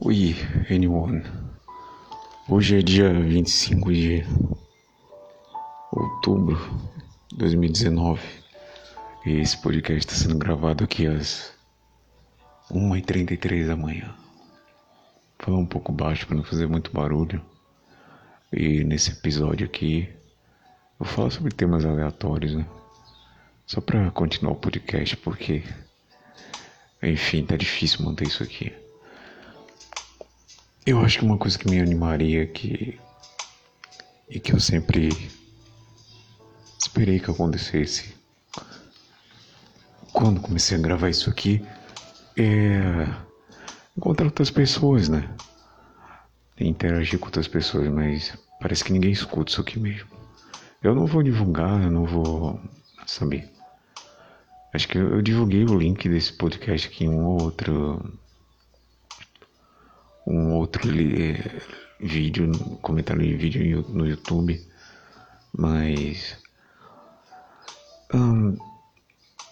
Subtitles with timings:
[0.00, 0.36] Oi,
[0.70, 1.24] anyone.
[2.48, 4.24] Hoje é dia 25 de
[5.90, 6.56] outubro
[7.28, 8.22] de 2019
[9.26, 11.52] e esse podcast está sendo gravado aqui às
[12.70, 14.14] 1h33 da manhã.
[15.36, 17.44] Vou falar um pouco baixo para não fazer muito barulho.
[18.52, 20.08] E nesse episódio aqui
[21.00, 22.64] eu vou falar sobre temas aleatórios, né?
[23.66, 25.64] Só para continuar o podcast, porque
[27.02, 28.72] enfim, tá difícil manter isso aqui.
[30.88, 32.98] Eu acho que uma coisa que me animaria que
[34.30, 35.10] e que eu sempre
[36.82, 38.14] esperei que acontecesse
[40.14, 41.62] quando comecei a gravar isso aqui
[42.34, 43.06] é
[43.94, 45.28] encontrar outras pessoas, né?
[46.58, 50.08] Interagir com outras pessoas, mas parece que ninguém escuta isso aqui mesmo.
[50.82, 52.58] Eu não vou divulgar, eu não vou
[53.06, 53.52] saber.
[54.72, 58.18] Acho que eu divulguei o link desse podcast aqui em um outro.
[60.30, 60.82] Um outro
[61.98, 64.60] vídeo, comentário de vídeo no YouTube.
[65.56, 66.36] Mas.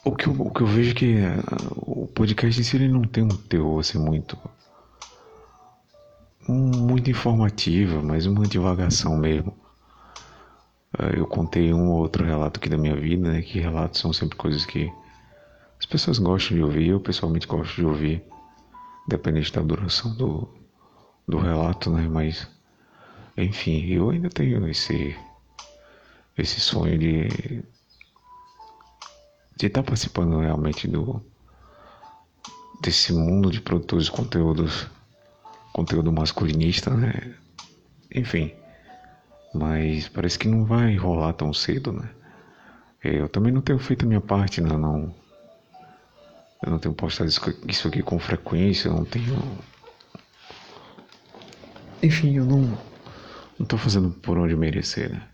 [0.05, 2.89] o, que eu, o que eu vejo é que uh, o podcast em si ele
[2.89, 4.39] não tem um teor assim muito.
[6.47, 9.57] muito informativo, mas uma divagação mesmo.
[10.99, 13.41] Uh, eu contei um ou outro relato aqui da minha vida, né?
[13.41, 14.93] Que relatos são sempre coisas que
[15.79, 18.23] as pessoas gostam de ouvir, eu pessoalmente gosto de ouvir,
[19.09, 20.49] dependente da duração do,
[21.27, 22.09] do relato, né?
[22.09, 22.49] Mas,
[23.37, 25.17] enfim, eu ainda tenho esse,
[26.37, 27.65] esse sonho de
[29.57, 31.23] de estar tá participando realmente do
[32.81, 34.87] desse mundo de produtores de conteúdos
[35.73, 37.35] conteúdo masculinista, né?
[38.15, 38.53] Enfim,
[39.53, 42.11] mas parece que não vai rolar tão cedo, né?
[43.03, 44.77] Eu também não tenho feito a minha parte, né?
[44.77, 45.15] não
[46.63, 47.31] eu não tenho postado
[47.69, 49.37] isso aqui com frequência, eu não tenho.
[52.03, 52.79] Enfim, eu não.
[53.59, 55.29] Não tô fazendo por onde merecer, né?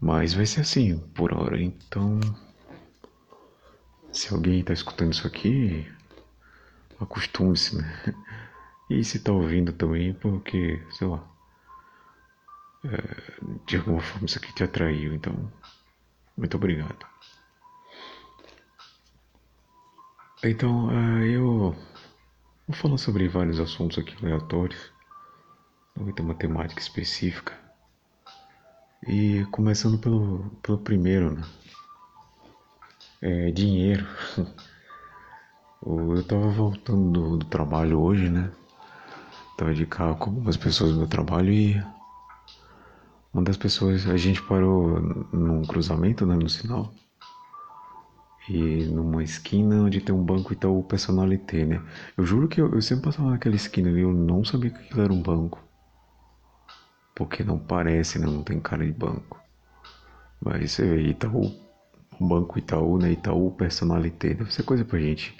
[0.00, 1.60] Mas vai ser assim, por hora.
[1.60, 2.20] Então.
[4.12, 5.86] Se alguém tá escutando isso aqui,
[6.98, 8.14] acostume-se, né?
[8.88, 11.24] E se tá ouvindo também, porque, sei lá.
[12.82, 15.52] É, de alguma forma isso aqui te atraiu, então.
[16.36, 17.06] Muito obrigado.
[20.42, 21.76] Então, uh, eu
[22.66, 24.90] vou falar sobre vários assuntos aqui aleatórios.
[26.00, 27.52] Não vai ter uma temática específica.
[29.06, 31.42] E começando pelo, pelo primeiro, né?
[33.20, 34.06] É, dinheiro.
[35.84, 38.50] eu tava voltando do, do, trabalho hoje, né?
[39.58, 41.84] Tava de carro com algumas pessoas do meu trabalho e
[43.34, 44.98] uma das pessoas, a gente parou
[45.30, 46.34] num cruzamento, né?
[46.34, 46.94] No sinal
[48.48, 51.82] e numa esquina onde tem um banco Itaú Personalité, né?
[52.16, 55.02] Eu juro que eu, eu sempre passava naquela esquina e eu não sabia que aquilo
[55.02, 55.69] era um banco.
[57.20, 58.24] Porque não parece, né?
[58.24, 59.38] Não tem cara de banco.
[60.40, 61.54] Mas você vê, Itaú,
[62.18, 63.12] banco Itaú, né?
[63.12, 65.36] Itaú Personalité, deve ser coisa pra gente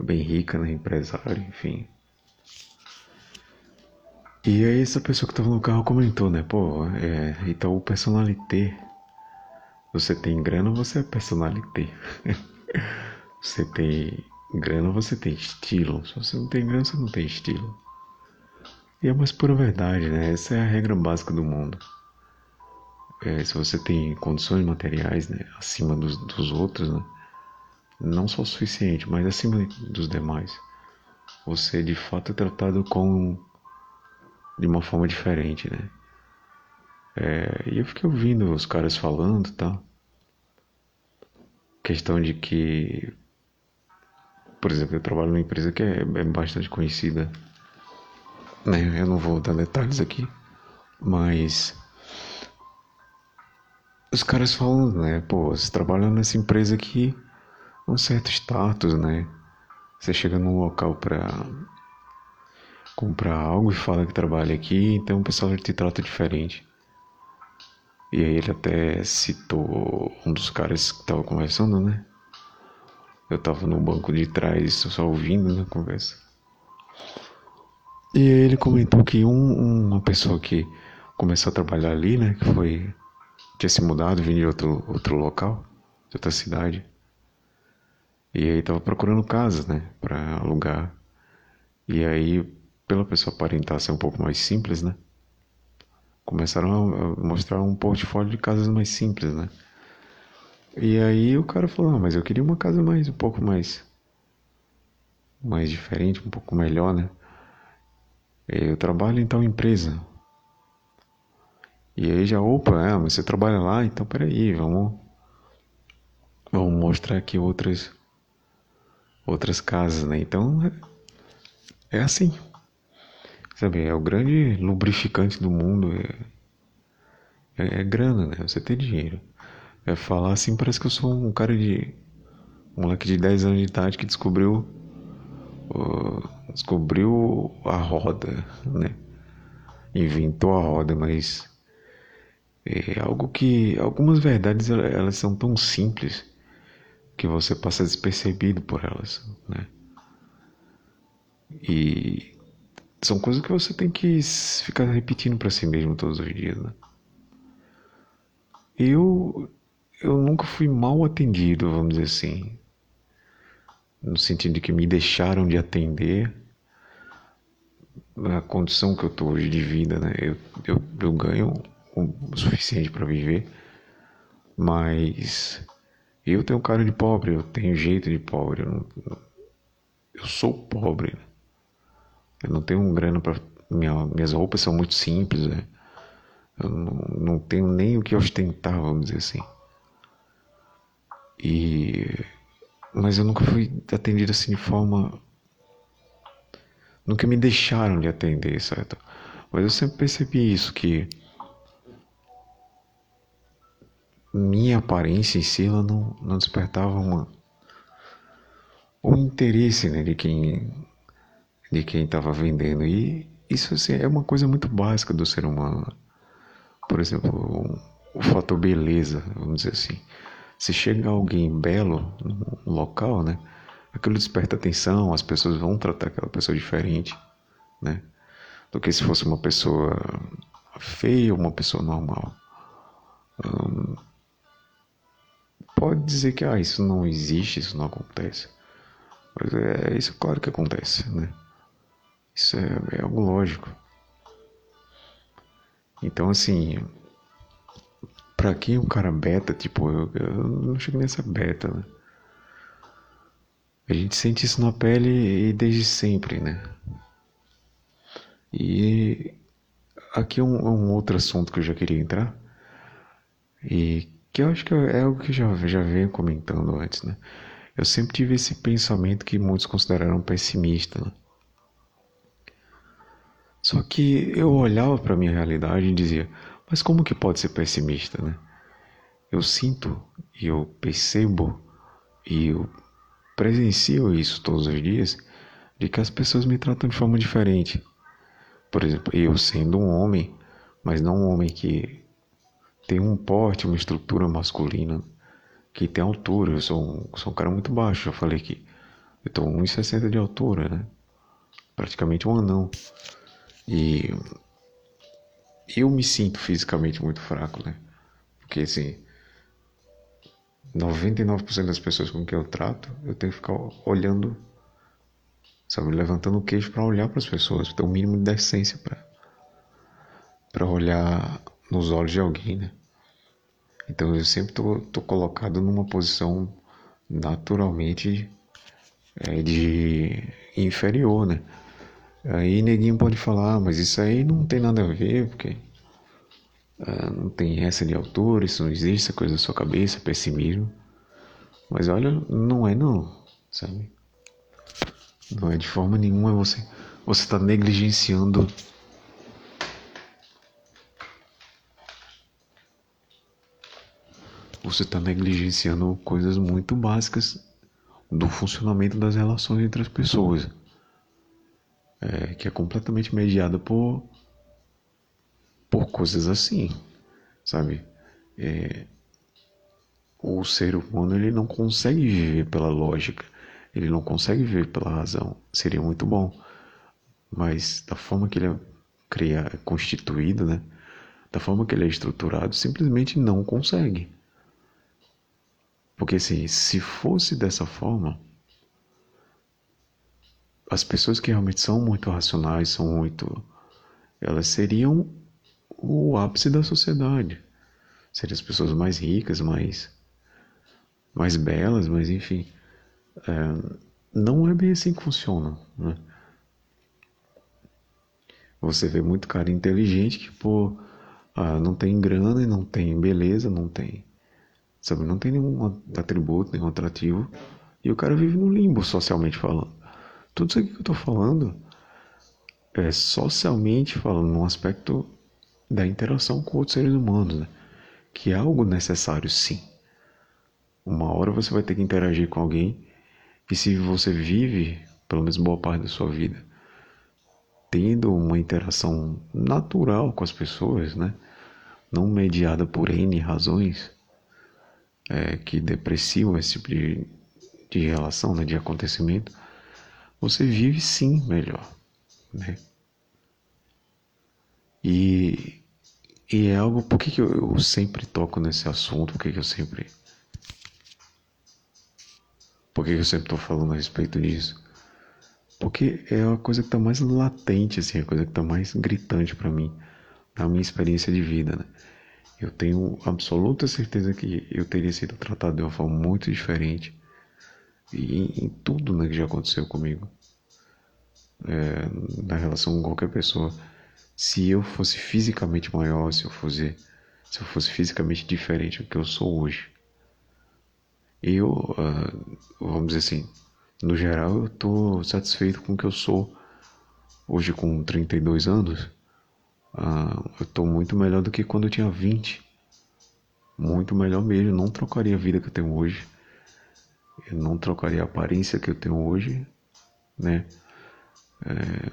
[0.00, 0.72] bem rica, né?
[0.72, 1.86] Empresário, enfim.
[4.44, 6.42] E aí essa pessoa que tava no carro comentou, né?
[6.42, 8.76] Pô, é Itaú Personalité
[9.94, 11.88] você tem grana, você é personalité.
[13.40, 16.04] você tem grana, você tem estilo.
[16.04, 17.78] Se você não tem grana, você não tem estilo.
[19.02, 20.32] E é mais pura verdade, né?
[20.32, 21.78] Essa é a regra básica do mundo.
[23.22, 27.02] É, se você tem condições materiais né, acima dos, dos outros, né,
[28.00, 30.58] não só o suficiente, mas acima dos demais,
[31.46, 33.38] você de fato é tratado com
[34.58, 35.90] de uma forma diferente, né?
[37.16, 39.80] É, e eu fiquei ouvindo os caras falando, tá?
[41.82, 43.12] Questão de que,
[44.60, 47.30] por exemplo, eu trabalho numa empresa que é, é bastante conhecida,
[48.64, 49.00] né?
[49.00, 50.26] Eu não vou dar detalhes aqui,
[51.00, 51.76] mas
[54.12, 55.20] os caras falam, né?
[55.20, 57.16] Pô, você trabalha nessa empresa aqui,
[57.86, 59.26] um certo status, né?
[60.00, 61.28] Você chega num local para
[62.96, 66.66] comprar algo e fala que trabalha aqui, então o pessoal te trata diferente.
[68.12, 72.04] E aí ele até citou um dos caras que tava conversando, né?
[73.28, 76.16] Eu tava no banco de trás só ouvindo na né, conversa.
[78.14, 80.66] E ele comentou que um, uma pessoa que
[81.16, 82.34] começou a trabalhar ali, né?
[82.34, 82.94] Que foi.
[83.58, 85.64] tinha se mudado, vindo de outro, outro local,
[86.10, 86.84] de outra cidade.
[88.32, 89.82] E aí tava procurando casas, né?
[90.00, 90.94] Pra alugar.
[91.88, 92.42] E aí,
[92.86, 94.94] pela pessoa aparentar ser um pouco mais simples, né?
[96.24, 99.48] começaram a mostrar um portfólio de casas mais simples, né?
[100.76, 103.84] E aí o cara falou, ah, mas eu queria uma casa mais, um pouco mais,
[105.42, 107.08] mais diferente, um pouco melhor, né?
[108.48, 110.00] Eu trabalho em tal empresa.
[111.96, 114.98] E aí já, opa, é, você trabalha lá, então peraí, vamos,
[116.50, 117.92] vamos mostrar aqui outras,
[119.26, 120.18] outras casas, né?
[120.18, 120.62] Então
[121.90, 122.36] é, é assim.
[123.54, 125.92] Sabe, é o grande lubrificante do mundo.
[127.56, 128.36] É, é, é grana, né?
[128.42, 129.20] Você ter dinheiro.
[129.86, 131.94] É falar assim, parece que eu sou um cara de.
[132.76, 134.66] Um moleque de 10 anos de idade que descobriu.
[135.70, 138.94] Uh, descobriu a roda, né?
[139.94, 141.48] Inventou a roda, mas.
[142.64, 143.78] É algo que.
[143.78, 146.24] Algumas verdades elas são tão simples
[147.16, 149.66] que você passa despercebido por elas, né?
[151.62, 152.36] E
[153.02, 156.72] são coisas que você tem que ficar repetindo para si mesmo todos os dias, né?
[158.78, 159.50] Eu
[160.02, 162.58] eu nunca fui mal atendido, vamos dizer assim,
[164.04, 166.32] no sentido de que me deixaram de atender
[168.14, 170.12] na condição que eu tô hoje de vida, né?
[170.20, 170.36] Eu,
[170.66, 171.54] eu, eu ganho
[171.96, 173.48] o suficiente para viver,
[174.56, 175.66] mas
[176.24, 178.86] eu tenho cara de pobre, eu tenho jeito de pobre, eu, não,
[180.14, 181.16] eu sou pobre.
[182.42, 183.40] Eu não tenho grana para
[183.70, 185.66] minha, minhas roupas são muito simples, né?
[186.62, 189.40] Eu não, não tenho nem o que ostentar, vamos dizer assim.
[191.42, 192.24] E
[192.94, 195.20] mas eu nunca fui atendido assim de forma
[197.06, 198.96] nunca me deixaram de atender, certo?
[199.52, 201.08] Mas eu sempre percebi isso que
[204.32, 207.28] minha aparência em si ela não, não despertava uma
[209.02, 210.72] o interesse né, de quem
[211.70, 212.84] de quem estava vendendo.
[212.84, 215.86] E isso assim, é uma coisa muito básica do ser humano.
[216.88, 217.78] Por exemplo,
[218.14, 220.00] o fator beleza, vamos dizer assim.
[220.64, 223.38] Se chega alguém belo no local, né?
[223.92, 227.14] Aquilo desperta atenção, as pessoas vão tratar aquela pessoa diferente,
[227.82, 228.02] né?
[228.72, 229.94] Do que se fosse uma pessoa
[230.80, 232.34] feia ou uma pessoa normal.
[233.44, 233.94] Hum,
[235.76, 238.48] pode dizer que ah, isso não existe, isso não acontece.
[239.38, 241.30] Mas é isso, claro que acontece, né?
[242.34, 243.68] Isso é, é algo lógico.
[246.02, 246.82] Então, assim,
[248.52, 251.84] quem é um cara beta, tipo, eu, eu não chego nessa beta, né?
[253.88, 256.62] A gente sente isso na pele e desde sempre, né?
[258.52, 259.34] E
[260.14, 262.34] aqui é um, é um, outro assunto que eu já queria entrar
[263.62, 267.16] e que eu acho que é algo que já já venho comentando antes, né?
[267.76, 271.12] Eu sempre tive esse pensamento que muitos consideraram pessimista, né?
[273.62, 276.28] Só que eu olhava para minha realidade e dizia:
[276.68, 278.36] mas como que pode ser pessimista, né?
[279.30, 280.00] Eu sinto
[280.40, 281.60] e eu percebo
[282.26, 282.68] e eu
[283.36, 285.16] presencio isso todos os dias
[285.78, 287.82] de que as pessoas me tratam de forma diferente.
[288.70, 290.34] Por exemplo, eu sendo um homem,
[290.82, 292.04] mas não um homem que
[292.86, 295.02] tem um porte, uma estrutura masculina,
[295.72, 296.52] que tem altura.
[296.52, 298.64] Eu sou um, sou um cara muito baixo, já falei que
[299.24, 300.86] eu estou 1,60 de altura, né?
[301.74, 302.70] Praticamente um anão.
[303.66, 304.14] E
[305.76, 307.76] eu me sinto fisicamente muito fraco, né?
[308.40, 308.98] Porque assim,
[310.74, 314.36] 99% das pessoas com quem eu trato, eu tenho que ficar olhando,
[315.68, 318.78] sabe, levantando o queixo para olhar para as pessoas, ter o um mínimo de decência
[318.78, 319.04] para
[320.52, 322.70] para olhar nos olhos de alguém, né?
[323.90, 326.48] Então eu sempre tô, tô colocado numa posição
[327.10, 328.30] naturalmente
[329.16, 330.22] é, de
[330.56, 331.42] inferior, né?
[332.26, 335.58] Aí neguinho pode falar, ah, mas isso aí não tem nada a ver, porque
[336.80, 340.72] ah, não tem essa de altura, isso não existe, essa coisa da sua cabeça, pessimismo.
[341.68, 343.92] Mas olha, não é não, sabe?
[345.38, 346.66] Não é de forma nenhuma você
[347.06, 348.46] você está negligenciando
[354.62, 357.38] você está negligenciando coisas muito básicas
[358.10, 360.48] do funcionamento das relações entre as pessoas
[362.04, 364.02] é, que é completamente mediada por,
[365.70, 366.70] por coisas assim,
[367.44, 367.82] sabe?
[368.36, 368.86] É,
[370.18, 373.24] o ser humano ele não consegue viver pela lógica,
[373.74, 375.36] ele não consegue viver pela razão.
[375.52, 376.38] Seria muito bom,
[377.30, 378.56] mas da forma que ele é
[379.08, 380.60] criado, constituído, né?
[381.32, 384.08] Da forma que ele é estruturado, simplesmente não consegue.
[385.96, 388.18] Porque assim, se fosse dessa forma,
[390.74, 393.42] as pessoas que realmente são muito racionais, são muito.
[394.20, 395.08] Elas seriam
[395.70, 397.42] o ápice da sociedade.
[398.12, 399.90] Seriam as pessoas mais ricas, mais,
[401.14, 402.46] mais belas, mas enfim.
[403.28, 405.56] É, não é bem assim que funciona.
[405.78, 405.96] Né?
[408.60, 410.76] Você vê muito cara inteligente que, pô,
[411.34, 414.04] ah, não tem grana e não tem beleza, não tem.
[414.80, 417.30] Sabe, não tem nenhum atributo, nenhum atrativo.
[417.82, 419.83] E o cara vive no limbo socialmente falando.
[420.34, 421.54] Tudo isso aqui que eu tô falando
[422.74, 425.06] é socialmente falando, num aspecto
[425.70, 427.48] da interação com outros seres humanos, né?
[428.12, 429.62] Que é algo necessário, sim.
[430.84, 432.84] Uma hora você vai ter que interagir com alguém
[433.50, 436.44] e se você vive, pelo menos boa parte da sua vida,
[437.70, 441.14] tendo uma interação natural com as pessoas, né?
[441.92, 443.90] Não mediada por N razões
[445.08, 447.06] é, que depreciam esse tipo de,
[447.70, 448.44] de relação, né?
[448.44, 449.32] de acontecimento,
[450.28, 451.70] você vive sim melhor,
[452.32, 452.56] né?
[454.82, 455.62] E,
[456.32, 459.38] e é algo, por que, que eu, eu sempre toco nesse assunto, por que, que
[459.38, 459.86] eu sempre
[462.72, 464.62] por que eu sempre estou falando a respeito disso?
[465.60, 469.36] Porque é a coisa que está mais latente, assim, a coisa que está mais gritante
[469.36, 469.72] para mim,
[470.36, 471.64] na minha experiência de vida, né?
[472.40, 476.98] Eu tenho absoluta certeza que eu teria sido tratado de uma forma muito diferente
[477.94, 480.08] e em, em tudo né, que já aconteceu comigo,
[481.46, 481.88] é,
[482.22, 483.52] na relação com qualquer pessoa.
[484.16, 486.76] Se eu fosse fisicamente maior, se eu fosse,
[487.30, 489.68] se eu fosse fisicamente diferente do que eu sou hoje,
[491.22, 493.28] eu, uh, vamos dizer assim,
[493.82, 496.36] no geral eu estou satisfeito com o que eu sou.
[497.26, 498.84] Hoje com 32 anos,
[499.72, 502.44] uh, eu estou muito melhor do que quando eu tinha 20.
[503.56, 506.06] Muito melhor mesmo, não trocaria a vida que eu tenho hoje.
[507.26, 509.46] Eu não trocaria a aparência que eu tenho hoje,
[510.18, 510.46] né?
[511.46, 511.90] É...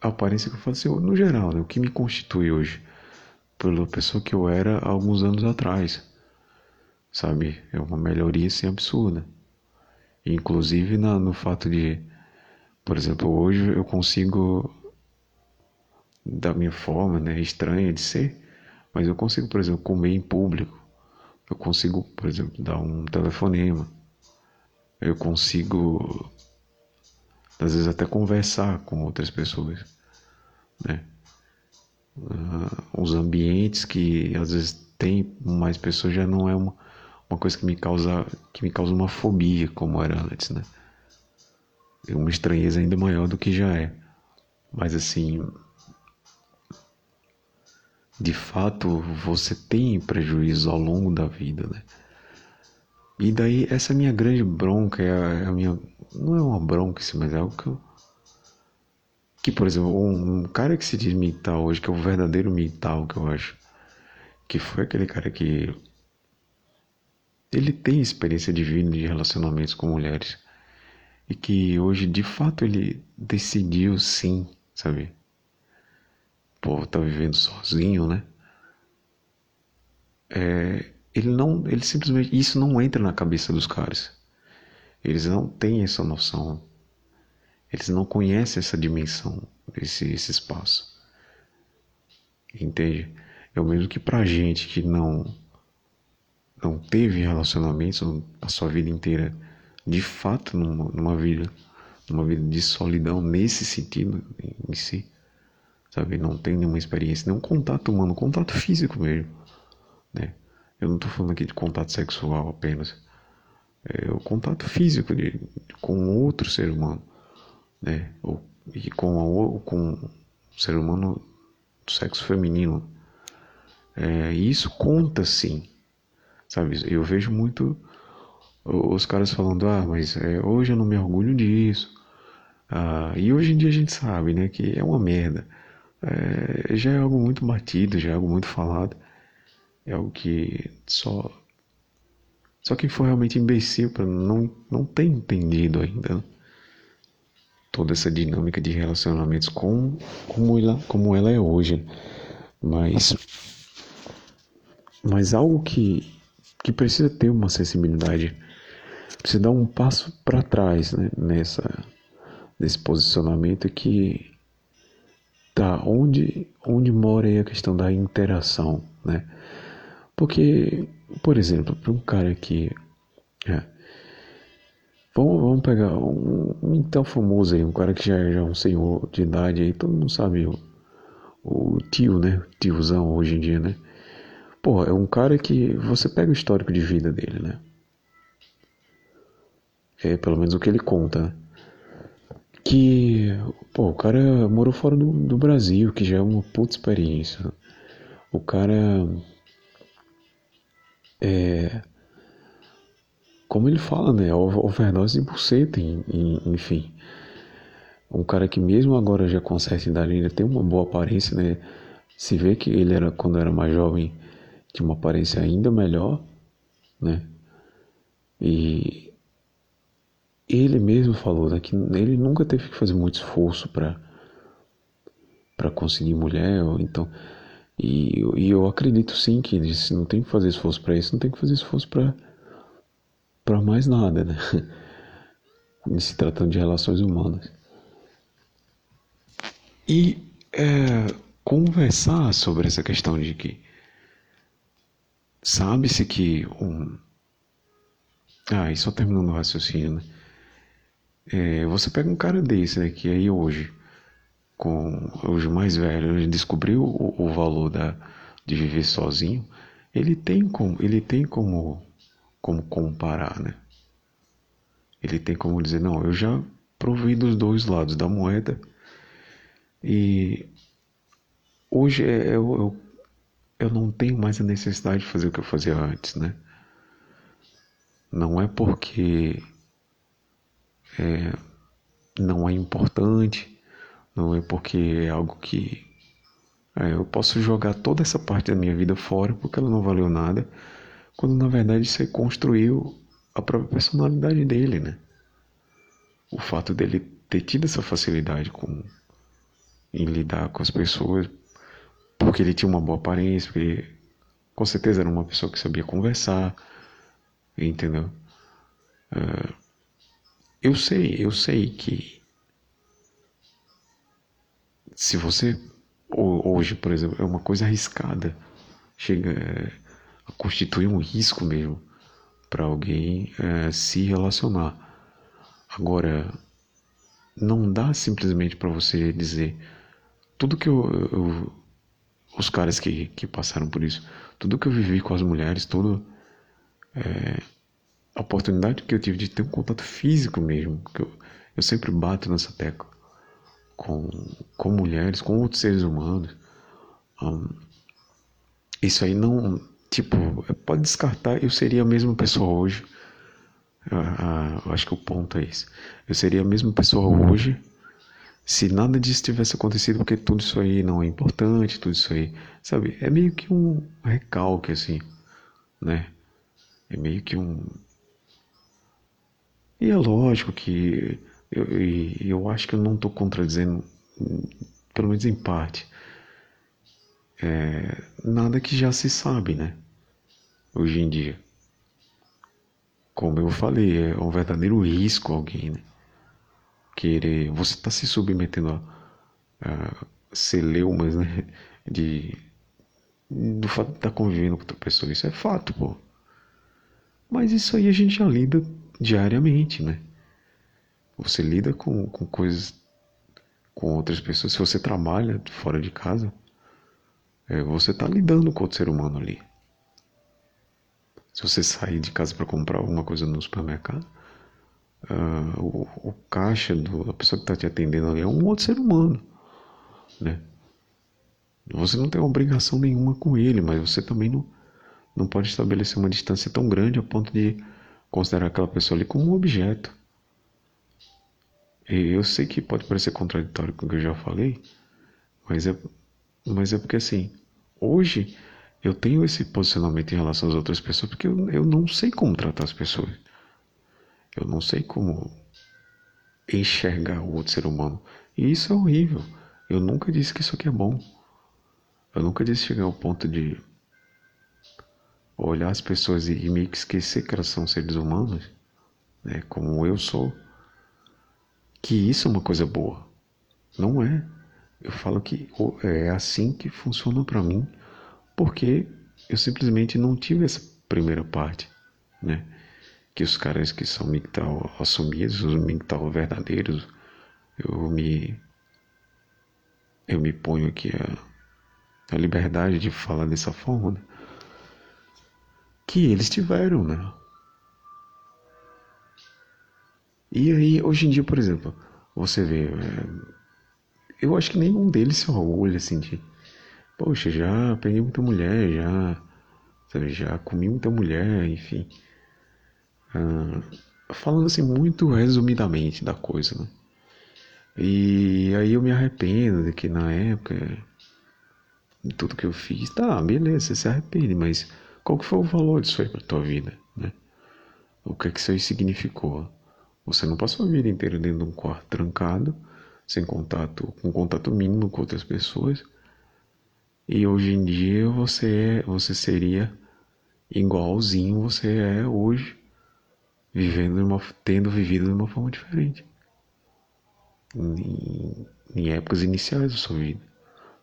[0.00, 1.60] A aparência que eu faço assim, no geral, né?
[1.60, 2.82] o que me constitui hoje,
[3.56, 6.12] pela pessoa que eu era há alguns anos atrás
[7.12, 7.62] sabe?
[7.72, 9.24] É uma melhoria assim absurda.
[10.24, 12.00] Inclusive na, no fato de,
[12.84, 14.74] por exemplo, hoje eu consigo,
[16.24, 18.40] da minha forma né, estranha de ser,
[18.94, 20.81] mas eu consigo, por exemplo, comer em público.
[21.52, 23.86] Eu consigo, por exemplo, dar um telefonema.
[24.98, 26.32] Eu consigo,
[27.60, 29.84] às vezes, até conversar com outras pessoas,
[30.82, 31.04] né?
[32.16, 36.74] Uh, os ambientes que às vezes tem mais pessoas já não é uma,
[37.28, 40.62] uma coisa que me causa que me causa uma fobia como era antes, né?
[42.08, 43.92] Uma estranheza ainda maior do que já é.
[44.72, 45.46] Mas assim,
[48.20, 51.82] de fato, você tem prejuízo ao longo da vida, né?
[53.18, 55.78] E daí essa minha grande bronca é a, é a minha
[56.14, 57.80] não é uma bronca, mas é algo que eu
[59.42, 62.50] que, por exemplo, um, um, cara que se diz militar hoje, que é o verdadeiro
[62.50, 63.58] militar, que eu acho,
[64.46, 65.74] que foi aquele cara que
[67.50, 70.38] ele tem experiência de vida de relacionamentos com mulheres
[71.28, 75.12] e que hoje de fato ele decidiu sim, sabe?
[76.62, 78.22] Pô, tá vivendo sozinho, né?
[80.30, 84.16] É, ele não, ele simplesmente isso não entra na cabeça dos caras.
[85.04, 86.62] Eles não têm essa noção.
[87.72, 89.42] Eles não conhecem essa dimensão,
[89.76, 90.96] esse, esse espaço.
[92.54, 93.12] Entende?
[93.54, 95.34] É o mesmo que pra gente que não
[96.62, 98.00] não teve relacionamentos,
[98.40, 99.36] a vida inteira
[99.84, 101.50] de fato numa, numa vida,
[102.08, 104.24] numa vida de solidão nesse sentido
[104.68, 105.04] em si,
[105.92, 106.18] sabe?
[106.18, 109.30] Não tem nenhuma experiência, nenhum contato humano, contato físico mesmo,
[110.12, 110.34] né?
[110.80, 112.96] Eu não estou falando aqui de contato sexual apenas,
[113.84, 115.40] é o contato físico de,
[115.80, 117.02] com outro ser humano,
[117.80, 118.12] né?
[118.22, 118.42] Ou,
[118.74, 120.10] e com, a, com um
[120.58, 121.22] ser humano
[121.86, 122.90] do sexo feminino.
[123.94, 125.68] É, isso conta sim,
[126.52, 127.74] Sabe, eu vejo muito
[128.62, 131.94] os caras falando, ah, mas é, hoje eu não me orgulho disso.
[132.68, 135.46] Ah, e hoje em dia a gente sabe, né, que é uma merda.
[136.02, 138.96] É, já é algo muito batido, já é algo muito falado.
[139.86, 141.30] É algo que só
[142.62, 146.24] só quem for realmente imbecil para não não tem entendido ainda né?
[147.72, 149.96] toda essa dinâmica de relacionamentos com
[150.28, 151.84] como ela como ela é hoje.
[152.60, 153.16] Mas
[155.02, 156.12] mas algo que
[156.62, 158.36] que precisa ter uma sensibilidade,
[159.18, 161.84] precisa dar um passo para trás né, nessa,
[162.58, 164.31] nesse posicionamento que
[165.62, 169.24] tá onde, onde mora aí a questão da interação, né?
[170.16, 170.88] Porque,
[171.22, 172.68] por exemplo, para um cara que
[173.46, 173.62] é,
[175.14, 178.54] vamos, vamos pegar um, um tão famoso aí, um cara que já, já é um
[178.54, 180.58] senhor de idade aí, todo mundo sabe o,
[181.44, 182.38] o tio, né?
[182.38, 183.76] O tiozão hoje em dia, né?
[184.60, 187.60] Pô, é um cara que você pega o histórico de vida dele, né?
[190.02, 191.32] É pelo menos o que ele conta, né?
[192.64, 193.28] Que,
[193.72, 197.52] pô, o cara morou fora do, do Brasil, que já é uma puta experiência.
[198.32, 199.06] O cara
[201.20, 201.82] é
[203.52, 204.32] como ele fala, né?
[204.32, 206.90] Overdose de buceta, enfim.
[208.10, 211.58] Um cara que mesmo agora já com certa idade ainda tem uma boa aparência, né?
[212.16, 214.10] Se vê que ele era quando era mais jovem
[214.72, 216.22] tinha uma aparência ainda melhor,
[216.98, 217.22] né?
[218.40, 219.11] E
[220.52, 224.00] ele mesmo falou né, que ele nunca teve que fazer muito esforço para
[225.56, 227.08] para conseguir mulher, então
[227.78, 231.20] e, e eu acredito sim que se não tem que fazer esforço para isso, não
[231.20, 232.14] tem que fazer esforço para
[233.44, 234.36] para mais nada, né?
[235.98, 237.50] se tratando de relações humanas.
[239.88, 240.18] E
[240.52, 241.06] é,
[241.44, 243.60] conversar sobre essa questão de que
[245.42, 246.96] sabe-se que um.
[248.50, 250.02] Ah, e só terminando o raciocínio, né?
[251.30, 253.72] É, você pega um cara desse, né, que aí hoje,
[254.56, 257.96] com os mais velhos, descobriu o, o valor da,
[258.44, 259.46] de viver sozinho,
[259.94, 261.82] ele tem como, ele tem como,
[262.40, 263.54] como comparar, né?
[265.02, 266.42] Ele tem como dizer, não, eu já
[266.78, 268.60] provei dos dois lados da moeda
[269.82, 270.46] e
[271.70, 272.76] hoje é, eu, eu,
[273.58, 276.34] eu não tenho mais a necessidade de fazer o que eu fazia antes, né?
[278.12, 279.42] Não é porque
[280.98, 281.32] é,
[282.18, 283.58] não é importante,
[284.14, 285.86] não é porque é algo que
[286.76, 290.08] é, eu posso jogar toda essa parte da minha vida fora porque ela não valeu
[290.08, 290.46] nada,
[291.16, 292.98] quando na verdade você construiu
[293.34, 294.98] a própria personalidade dele, né?
[296.30, 298.82] O fato dele ter tido essa facilidade com
[299.92, 301.28] em lidar com as pessoas,
[302.18, 303.84] porque ele tinha uma boa aparência, porque
[304.54, 306.54] com certeza era uma pessoa que sabia conversar,
[307.56, 308.10] entendeu?
[309.14, 309.52] Uh,
[310.62, 312.22] eu sei, eu sei que
[314.94, 315.58] se você
[316.14, 318.36] hoje, por exemplo, é uma coisa arriscada,
[318.96, 319.72] chega é,
[320.26, 321.82] a constituir um risco mesmo
[322.50, 324.76] para alguém é, se relacionar.
[325.68, 326.32] Agora,
[327.36, 329.56] não dá simplesmente para você dizer
[330.36, 331.52] tudo que eu, eu,
[332.38, 334.06] os caras que, que passaram por isso,
[334.38, 336.04] tudo que eu vivi com as mulheres, tudo
[336.94, 337.42] é,
[338.14, 341.12] a oportunidade que eu tive de ter um contato físico mesmo, que eu,
[341.56, 342.92] eu sempre bato nessa tecla
[343.76, 344.08] com,
[344.56, 346.34] com mulheres, com outros seres humanos.
[347.20, 347.48] Um,
[348.80, 350.16] isso aí não, tipo,
[350.66, 352.84] pode descartar, eu seria a mesma pessoa hoje.
[353.90, 355.66] Ah, ah, acho que o ponto é esse.
[356.08, 357.60] Eu seria a mesma pessoa hoje
[358.44, 362.32] se nada disso tivesse acontecido, porque tudo isso aí não é importante, tudo isso aí,
[362.62, 362.96] sabe?
[363.00, 365.00] É meio que um recalque, assim,
[365.80, 366.06] né?
[366.90, 367.64] É meio que um.
[369.82, 371.18] E é lógico que
[371.50, 371.66] eu,
[372.20, 373.84] eu acho que eu não estou contradizendo,
[374.94, 375.88] pelo menos em parte,
[377.42, 379.76] é, nada que já se sabe, né?
[380.72, 381.36] Hoje em dia.
[383.12, 385.82] Como eu falei, é um verdadeiro risco alguém, né?
[386.94, 387.50] querer.
[387.50, 388.80] Você está se submetendo
[389.60, 391.44] a, a celeumas, né?
[391.90, 392.38] De,
[393.28, 395.10] do fato de estar tá convivendo com outra pessoa.
[395.10, 395.96] Isso é fato, pô.
[397.28, 398.62] Mas isso aí a gente já lida
[399.02, 400.00] diariamente, né?
[401.18, 402.80] Você lida com, com coisas
[403.74, 404.52] com outras pessoas.
[404.52, 406.32] Se você trabalha fora de casa,
[407.48, 409.40] é, você está lidando com outro ser humano ali.
[411.32, 414.06] Se você sair de casa para comprar alguma coisa no supermercado,
[415.04, 418.64] uh, o, o, caixa do, a pessoa que está te atendendo ali é um outro
[418.64, 419.22] ser humano,
[420.20, 420.40] né?
[421.72, 424.44] Você não tem obrigação nenhuma com ele, mas você também não,
[425.16, 427.56] não pode estabelecer uma distância tão grande a ponto de
[428.12, 429.92] considerar aquela pessoa ali como um objeto.
[431.88, 434.62] E eu sei que pode parecer contraditório com o que eu já falei,
[435.48, 435.76] mas é,
[436.46, 437.32] mas é porque assim,
[437.80, 438.36] hoje
[438.84, 442.36] eu tenho esse posicionamento em relação às outras pessoas porque eu, eu não sei como
[442.36, 443.10] tratar as pessoas.
[444.36, 445.30] Eu não sei como
[446.52, 448.00] enxergar o outro ser humano.
[448.36, 449.22] E isso é horrível.
[449.68, 451.00] Eu nunca disse que isso aqui é bom.
[452.14, 453.58] Eu nunca disse chegar ao ponto de
[455.36, 458.50] olhar as pessoas e, meio que esquecer que elas são seres humanos,
[459.24, 460.32] né, como eu sou,
[461.80, 463.06] que isso é uma coisa boa.
[463.78, 464.24] Não é.
[464.80, 465.48] Eu falo que
[465.82, 467.66] é assim que funciona para mim,
[468.36, 468.86] porque
[469.28, 471.68] eu simplesmente não tive essa primeira parte,
[472.22, 472.44] né?
[473.14, 476.88] que os caras que são MGTOW assumidos, os MGTOW verdadeiros,
[477.58, 478.40] eu me
[480.08, 484.00] eu me ponho aqui a, a liberdade de falar dessa forma, né?
[485.86, 487.12] Que eles tiveram, né?
[490.30, 491.74] E aí, hoje em dia, por exemplo,
[492.14, 493.06] você vê, é,
[494.20, 496.20] eu acho que nenhum deles se orgulha assim de,
[496.96, 499.22] poxa, já peguei muita mulher, já,
[499.88, 501.86] sabe, já comi muita mulher, enfim.
[503.14, 503.60] Ah,
[504.12, 506.68] falando assim muito resumidamente da coisa, né?
[507.76, 510.54] E aí eu me arrependo de que na época
[512.04, 514.68] de tudo que eu fiz, tá, beleza, você se arrepende, mas
[515.04, 517.12] qual que foi o valor disso aí pra tua vida, né?
[518.04, 519.48] O que é que isso aí significou?
[520.04, 522.56] Você não passou a vida inteira dentro de um quarto trancado,
[523.06, 525.84] sem contato, com contato mínimo com outras pessoas.
[527.08, 529.72] E hoje em dia você é, você seria
[530.50, 532.58] igualzinho você é hoje,
[533.52, 536.04] vivendo uma, tendo vivido de uma forma diferente.
[537.54, 540.20] Em, em épocas iniciais da sua vida,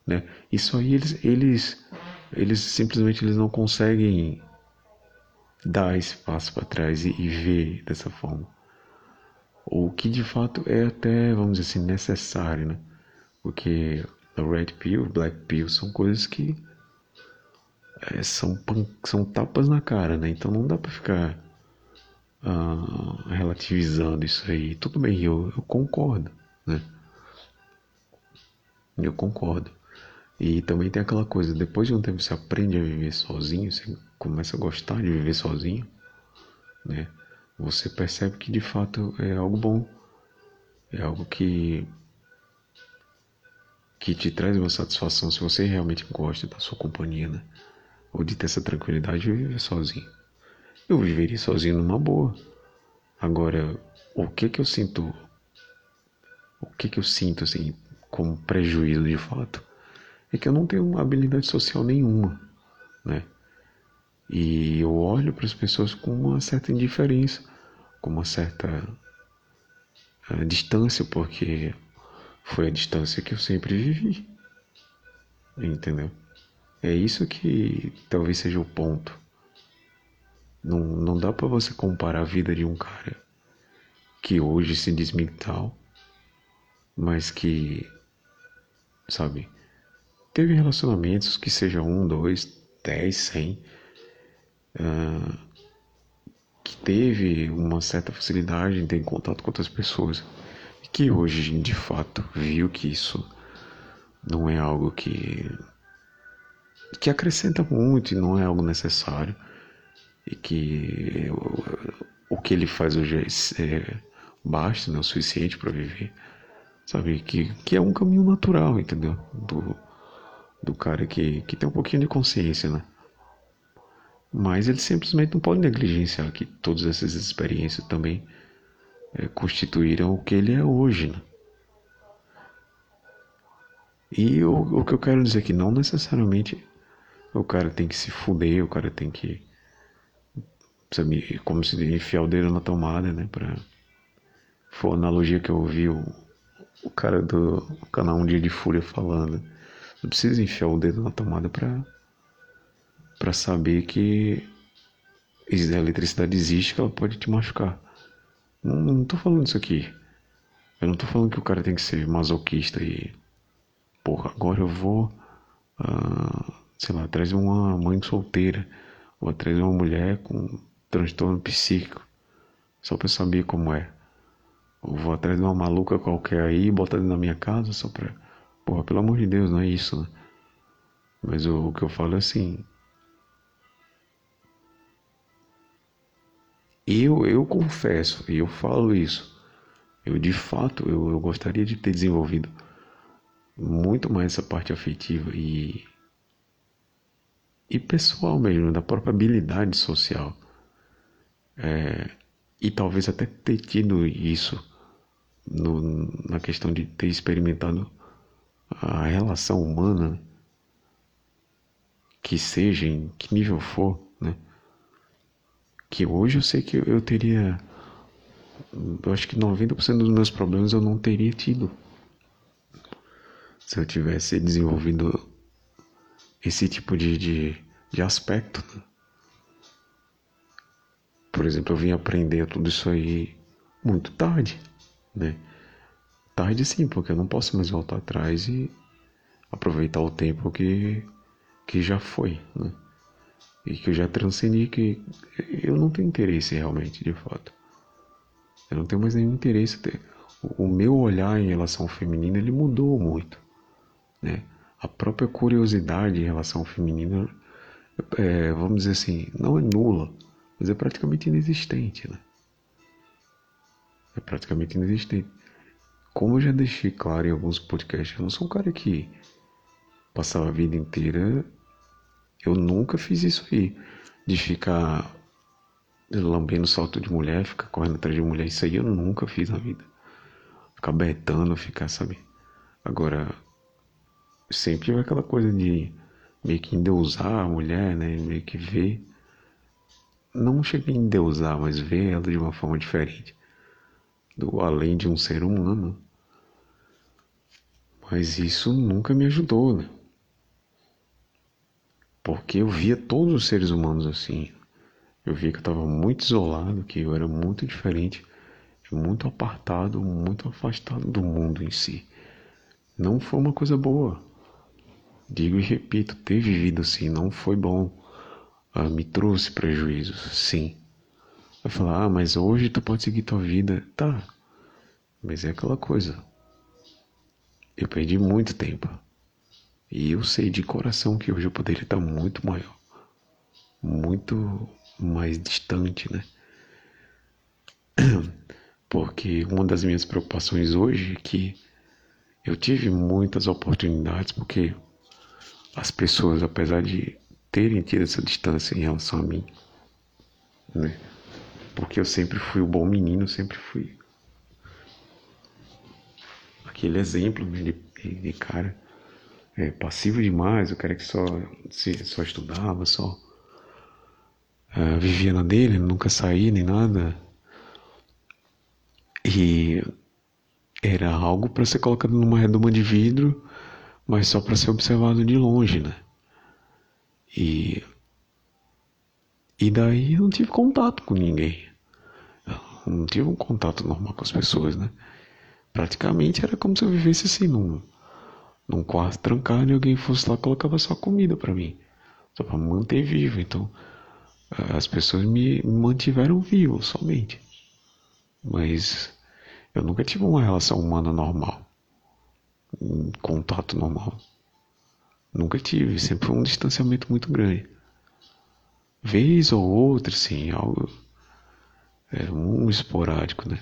[0.06, 0.24] né?
[0.52, 1.84] Isso aí eles eles
[2.34, 4.42] eles simplesmente eles não conseguem
[5.66, 8.48] dar espaço para trás e, e ver dessa forma.
[9.66, 12.80] O que de fato é até, vamos dizer assim, necessário, né?
[13.44, 16.56] Porque a Red Pill, Black Pill são coisas que
[18.02, 18.58] é, são,
[19.04, 20.30] são tapas na cara, né?
[20.30, 21.38] Então não dá para ficar
[22.44, 24.76] uh, relativizando isso aí.
[24.76, 26.32] Tudo bem, eu, eu concordo,
[26.66, 26.82] né?
[28.98, 29.72] Eu concordo.
[30.40, 33.98] E também tem aquela coisa, depois de um tempo você aprende a viver sozinho, você
[34.18, 35.86] começa a gostar de viver sozinho,
[36.86, 37.08] né?
[37.58, 39.86] Você percebe que de fato é algo bom,
[40.94, 41.86] é algo que
[44.00, 47.44] que te traz uma satisfação se você realmente gosta da sua companhia, né?
[48.14, 50.10] Ou de ter essa tranquilidade de viver sozinho.
[50.88, 52.34] Eu viveria sozinho numa boa.
[53.20, 53.78] Agora,
[54.16, 55.14] o que que eu sinto?
[56.62, 57.76] O que que eu sinto assim
[58.10, 59.69] como prejuízo de fato?
[60.32, 62.40] É que eu não tenho habilidade social nenhuma,
[63.04, 63.24] né?
[64.30, 67.44] E eu olho para as pessoas com uma certa indiferença,
[68.00, 68.88] com uma certa
[70.30, 71.74] uh, distância, porque
[72.44, 74.28] foi a distância que eu sempre vivi.
[75.58, 76.12] Entendeu?
[76.82, 79.18] É isso que talvez seja o ponto.
[80.64, 83.18] Não, não dá para você comparar a vida de um cara
[84.22, 85.76] que hoje se diz tal,
[86.96, 87.90] mas que,
[89.08, 89.50] sabe,
[90.40, 93.62] teve relacionamentos que sejam um, dois, dez, cem,
[94.80, 95.38] uh,
[96.64, 100.24] que teve uma certa facilidade em ter contato com outras pessoas.
[100.82, 103.30] E que hoje de fato viu que isso
[104.26, 105.52] não é algo que
[107.02, 109.36] que acrescenta muito e não é algo necessário.
[110.26, 111.28] E que
[112.30, 113.18] o, o que ele faz hoje
[113.58, 113.98] é, é
[114.46, 116.14] basta, né, o suficiente para viver,
[116.86, 117.20] sabe?
[117.20, 119.20] Que que é um caminho natural, entendeu?
[119.34, 119.76] Do,
[120.62, 122.84] do cara que, que tem um pouquinho de consciência, né?
[124.32, 128.24] Mas ele simplesmente não pode negligenciar que todas essas experiências também
[129.14, 131.22] é, constituíram o que ele é hoje, né?
[134.12, 136.64] E o, o que eu quero dizer é que não necessariamente
[137.34, 139.42] o cara tem que se fuder, o cara tem que.
[140.92, 143.30] Sabe, como se enfiar o dedo na tomada, né?
[143.32, 143.56] Pra,
[144.72, 146.04] foi a analogia que eu ouvi o,
[146.84, 149.44] o cara do canal Um Dia de Fúria falando.
[150.02, 151.84] Não precisa enfiar o dedo na tomada para
[153.20, 154.48] para saber que
[155.52, 157.78] a eletricidade existe, que ela pode te machucar.
[158.64, 159.94] Não, não tô falando isso aqui.
[160.80, 163.14] Eu não tô falando que o cara tem que ser masoquista e.
[164.04, 165.12] Porra, agora eu vou.
[165.80, 168.66] Uh, sei lá, atrás de uma mãe solteira.
[169.20, 170.58] Ou atrás de uma mulher com
[170.90, 172.08] transtorno psíquico.
[172.82, 173.92] Só pra saber como é.
[174.82, 178.14] Ou vou atrás de uma maluca qualquer aí e botar da minha casa só pra
[178.70, 180.08] Porra, pelo amor de Deus, não é isso, né?
[181.24, 182.64] Mas o, o que eu falo é assim.
[186.86, 189.36] Eu, eu confesso, e eu falo isso.
[190.06, 192.48] Eu de fato, eu, eu gostaria de ter desenvolvido
[193.58, 195.84] muito mais essa parte afetiva e
[197.72, 200.38] e pessoal mesmo, da própria habilidade social.
[201.58, 202.12] É,
[202.62, 204.64] e talvez até ter tido isso
[205.48, 207.90] no, na questão de ter experimentado
[208.70, 210.22] a relação humana,
[212.22, 214.36] que seja em que nível for, né?
[215.90, 217.58] Que hoje eu sei que eu teria.
[219.04, 221.72] Eu acho que 90% dos meus problemas eu não teria tido.
[223.60, 225.30] Se eu tivesse desenvolvido
[226.44, 227.58] esse tipo de, de,
[227.92, 228.64] de aspecto.
[231.32, 233.36] Por exemplo, eu vim aprender tudo isso aí
[233.84, 234.60] muito tarde,
[235.16, 235.36] né?
[236.40, 238.72] Tarde sim, porque eu não posso mais voltar atrás e
[239.52, 241.06] aproveitar o tempo que,
[241.68, 242.72] que já foi, né?
[243.66, 245.04] E que eu já transcendi, que
[245.62, 247.54] eu não tenho interesse realmente, de fato.
[248.72, 249.78] Eu não tenho mais nenhum interesse.
[250.58, 253.38] o meu olhar em relação ao feminino ele mudou muito,
[254.22, 254.42] né?
[254.82, 257.30] A própria curiosidade em relação ao feminino,
[258.18, 260.10] é, vamos dizer assim, não é nula,
[260.58, 262.18] mas é praticamente inexistente, né?
[264.16, 265.28] É praticamente inexistente.
[266.20, 269.10] Como eu já deixei claro em alguns podcasts, eu não sou um cara que
[270.14, 271.46] passava a vida inteira.
[272.46, 273.74] Eu nunca fiz isso aí,
[274.28, 275.16] de ficar
[276.12, 278.48] lambendo salto de mulher, ficar correndo atrás de mulher.
[278.48, 279.82] Isso aí eu nunca fiz na vida.
[280.76, 282.20] Ficar betando, ficar, sabe?
[282.84, 283.34] Agora,
[284.52, 285.90] sempre tive aquela coisa de
[286.44, 288.18] meio que endeusar a mulher, né?
[288.18, 289.02] Meio que ver.
[290.36, 293.34] Não cheguei a endeusar, mas ver ela de uma forma diferente.
[294.36, 296.09] Do além de um ser humano.
[298.12, 299.90] Mas isso nunca me ajudou, né?
[302.24, 304.52] Porque eu via todos os seres humanos assim.
[305.26, 308.26] Eu via que eu estava muito isolado, que eu era muito diferente,
[308.92, 312.08] muito apartado, muito afastado do mundo em si.
[312.98, 314.20] Não foi uma coisa boa.
[315.30, 317.92] Digo e repito, ter vivido assim não foi bom.
[318.74, 320.76] Ah, me trouxe prejuízos, sim.
[321.64, 323.84] Vai falar, ah, mas hoje tu pode seguir tua vida.
[323.96, 324.24] Tá,
[325.22, 326.29] mas é aquela coisa.
[327.80, 328.90] Eu perdi muito tempo.
[329.90, 332.78] E eu sei de coração que hoje eu poderia estar muito maior.
[333.82, 336.22] Muito mais distante, né?
[338.90, 341.56] Porque uma das minhas preocupações hoje é que
[342.44, 344.74] eu tive muitas oportunidades, porque
[345.76, 347.16] as pessoas, apesar de
[347.52, 349.46] terem tido essa distância em relação a mim,
[350.74, 351.00] né?
[351.76, 353.99] Porque eu sempre fui o bom menino, sempre fui
[356.80, 357.74] aquele exemplo né, de,
[358.16, 358.76] de cara
[359.58, 361.26] é, passivo demais, o cara que só,
[361.70, 363.20] se, só estudava, só
[364.78, 367.18] uh, vivia na dele, nunca saía nem nada.
[369.26, 369.84] E
[370.82, 373.46] era algo para ser colocado numa redoma de vidro,
[374.08, 375.96] mas só para ser observado de longe, né?
[377.36, 377.84] E
[379.60, 381.68] e daí eu não tive contato com ninguém.
[382.88, 384.90] Eu não tive um contato normal com as pessoas, né?
[385.74, 387.82] Praticamente era como se eu vivesse assim num,
[388.68, 391.78] num quarto trancado e alguém fosse lá e colocava só comida para mim,
[392.36, 393.40] só para me manter vivo.
[393.40, 393.70] Então
[394.76, 397.40] as pessoas me mantiveram vivo somente.
[398.44, 399.14] Mas
[399.76, 401.70] eu nunca tive uma relação humana normal,
[402.82, 404.18] um contato normal.
[405.32, 407.70] Nunca tive, sempre foi um distanciamento muito grande.
[409.04, 410.90] Vez ou outra, sim, algo
[412.12, 413.62] é, um esporádico, né?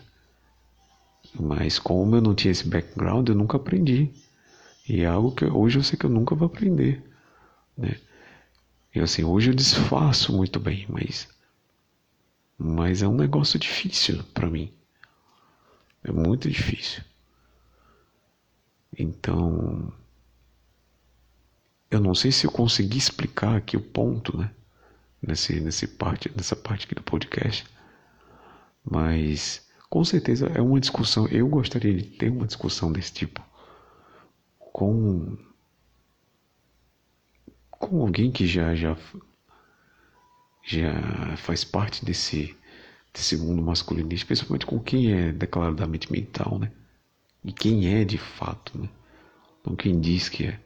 [1.40, 4.12] Mas como eu não tinha esse background, eu nunca aprendi.
[4.88, 7.04] E é algo que hoje eu sei que eu nunca vou aprender,
[7.78, 7.98] né?
[8.96, 11.28] E assim, hoje eu disfarço muito bem, mas
[12.58, 14.74] mas é um negócio difícil para mim.
[16.04, 17.04] É muito difícil.
[18.98, 19.94] Então,
[21.92, 24.50] eu não sei se eu consegui explicar aqui o ponto, né?
[25.22, 27.66] Nesse, nesse parte, nessa parte aqui do podcast.
[28.84, 31.28] Mas com certeza é uma discussão.
[31.28, 33.42] Eu gostaria de ter uma discussão desse tipo
[34.60, 35.38] com
[37.72, 38.98] com alguém que já já
[40.64, 42.56] já faz parte desse
[43.14, 46.72] desse mundo masculinista, principalmente com quem é declaradamente mental, né?
[47.44, 48.90] E quem é de fato, né?
[49.66, 50.60] Não quem diz que é.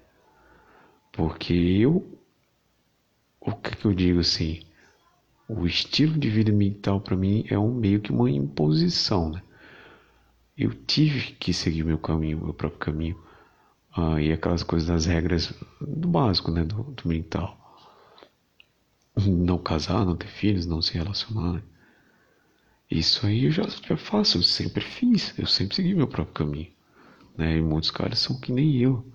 [1.12, 2.20] Porque eu
[3.40, 4.62] o que, que eu digo assim?
[5.54, 9.44] O estilo de vida mental para mim é um meio que uma imposição, né?
[10.58, 13.22] Eu tive que seguir meu caminho, meu próprio caminho.
[13.94, 16.64] Ah, e aquelas coisas das regras do básico, né?
[16.64, 17.58] Do, do mental.
[19.18, 21.56] Não casar, não ter filhos, não se relacionar.
[21.56, 21.64] Né?
[22.90, 25.38] Isso aí eu já, já faço, eu sempre fiz.
[25.38, 26.72] Eu sempre segui meu próprio caminho.
[27.38, 27.58] Né?
[27.58, 29.06] E muitos caras são que nem eu.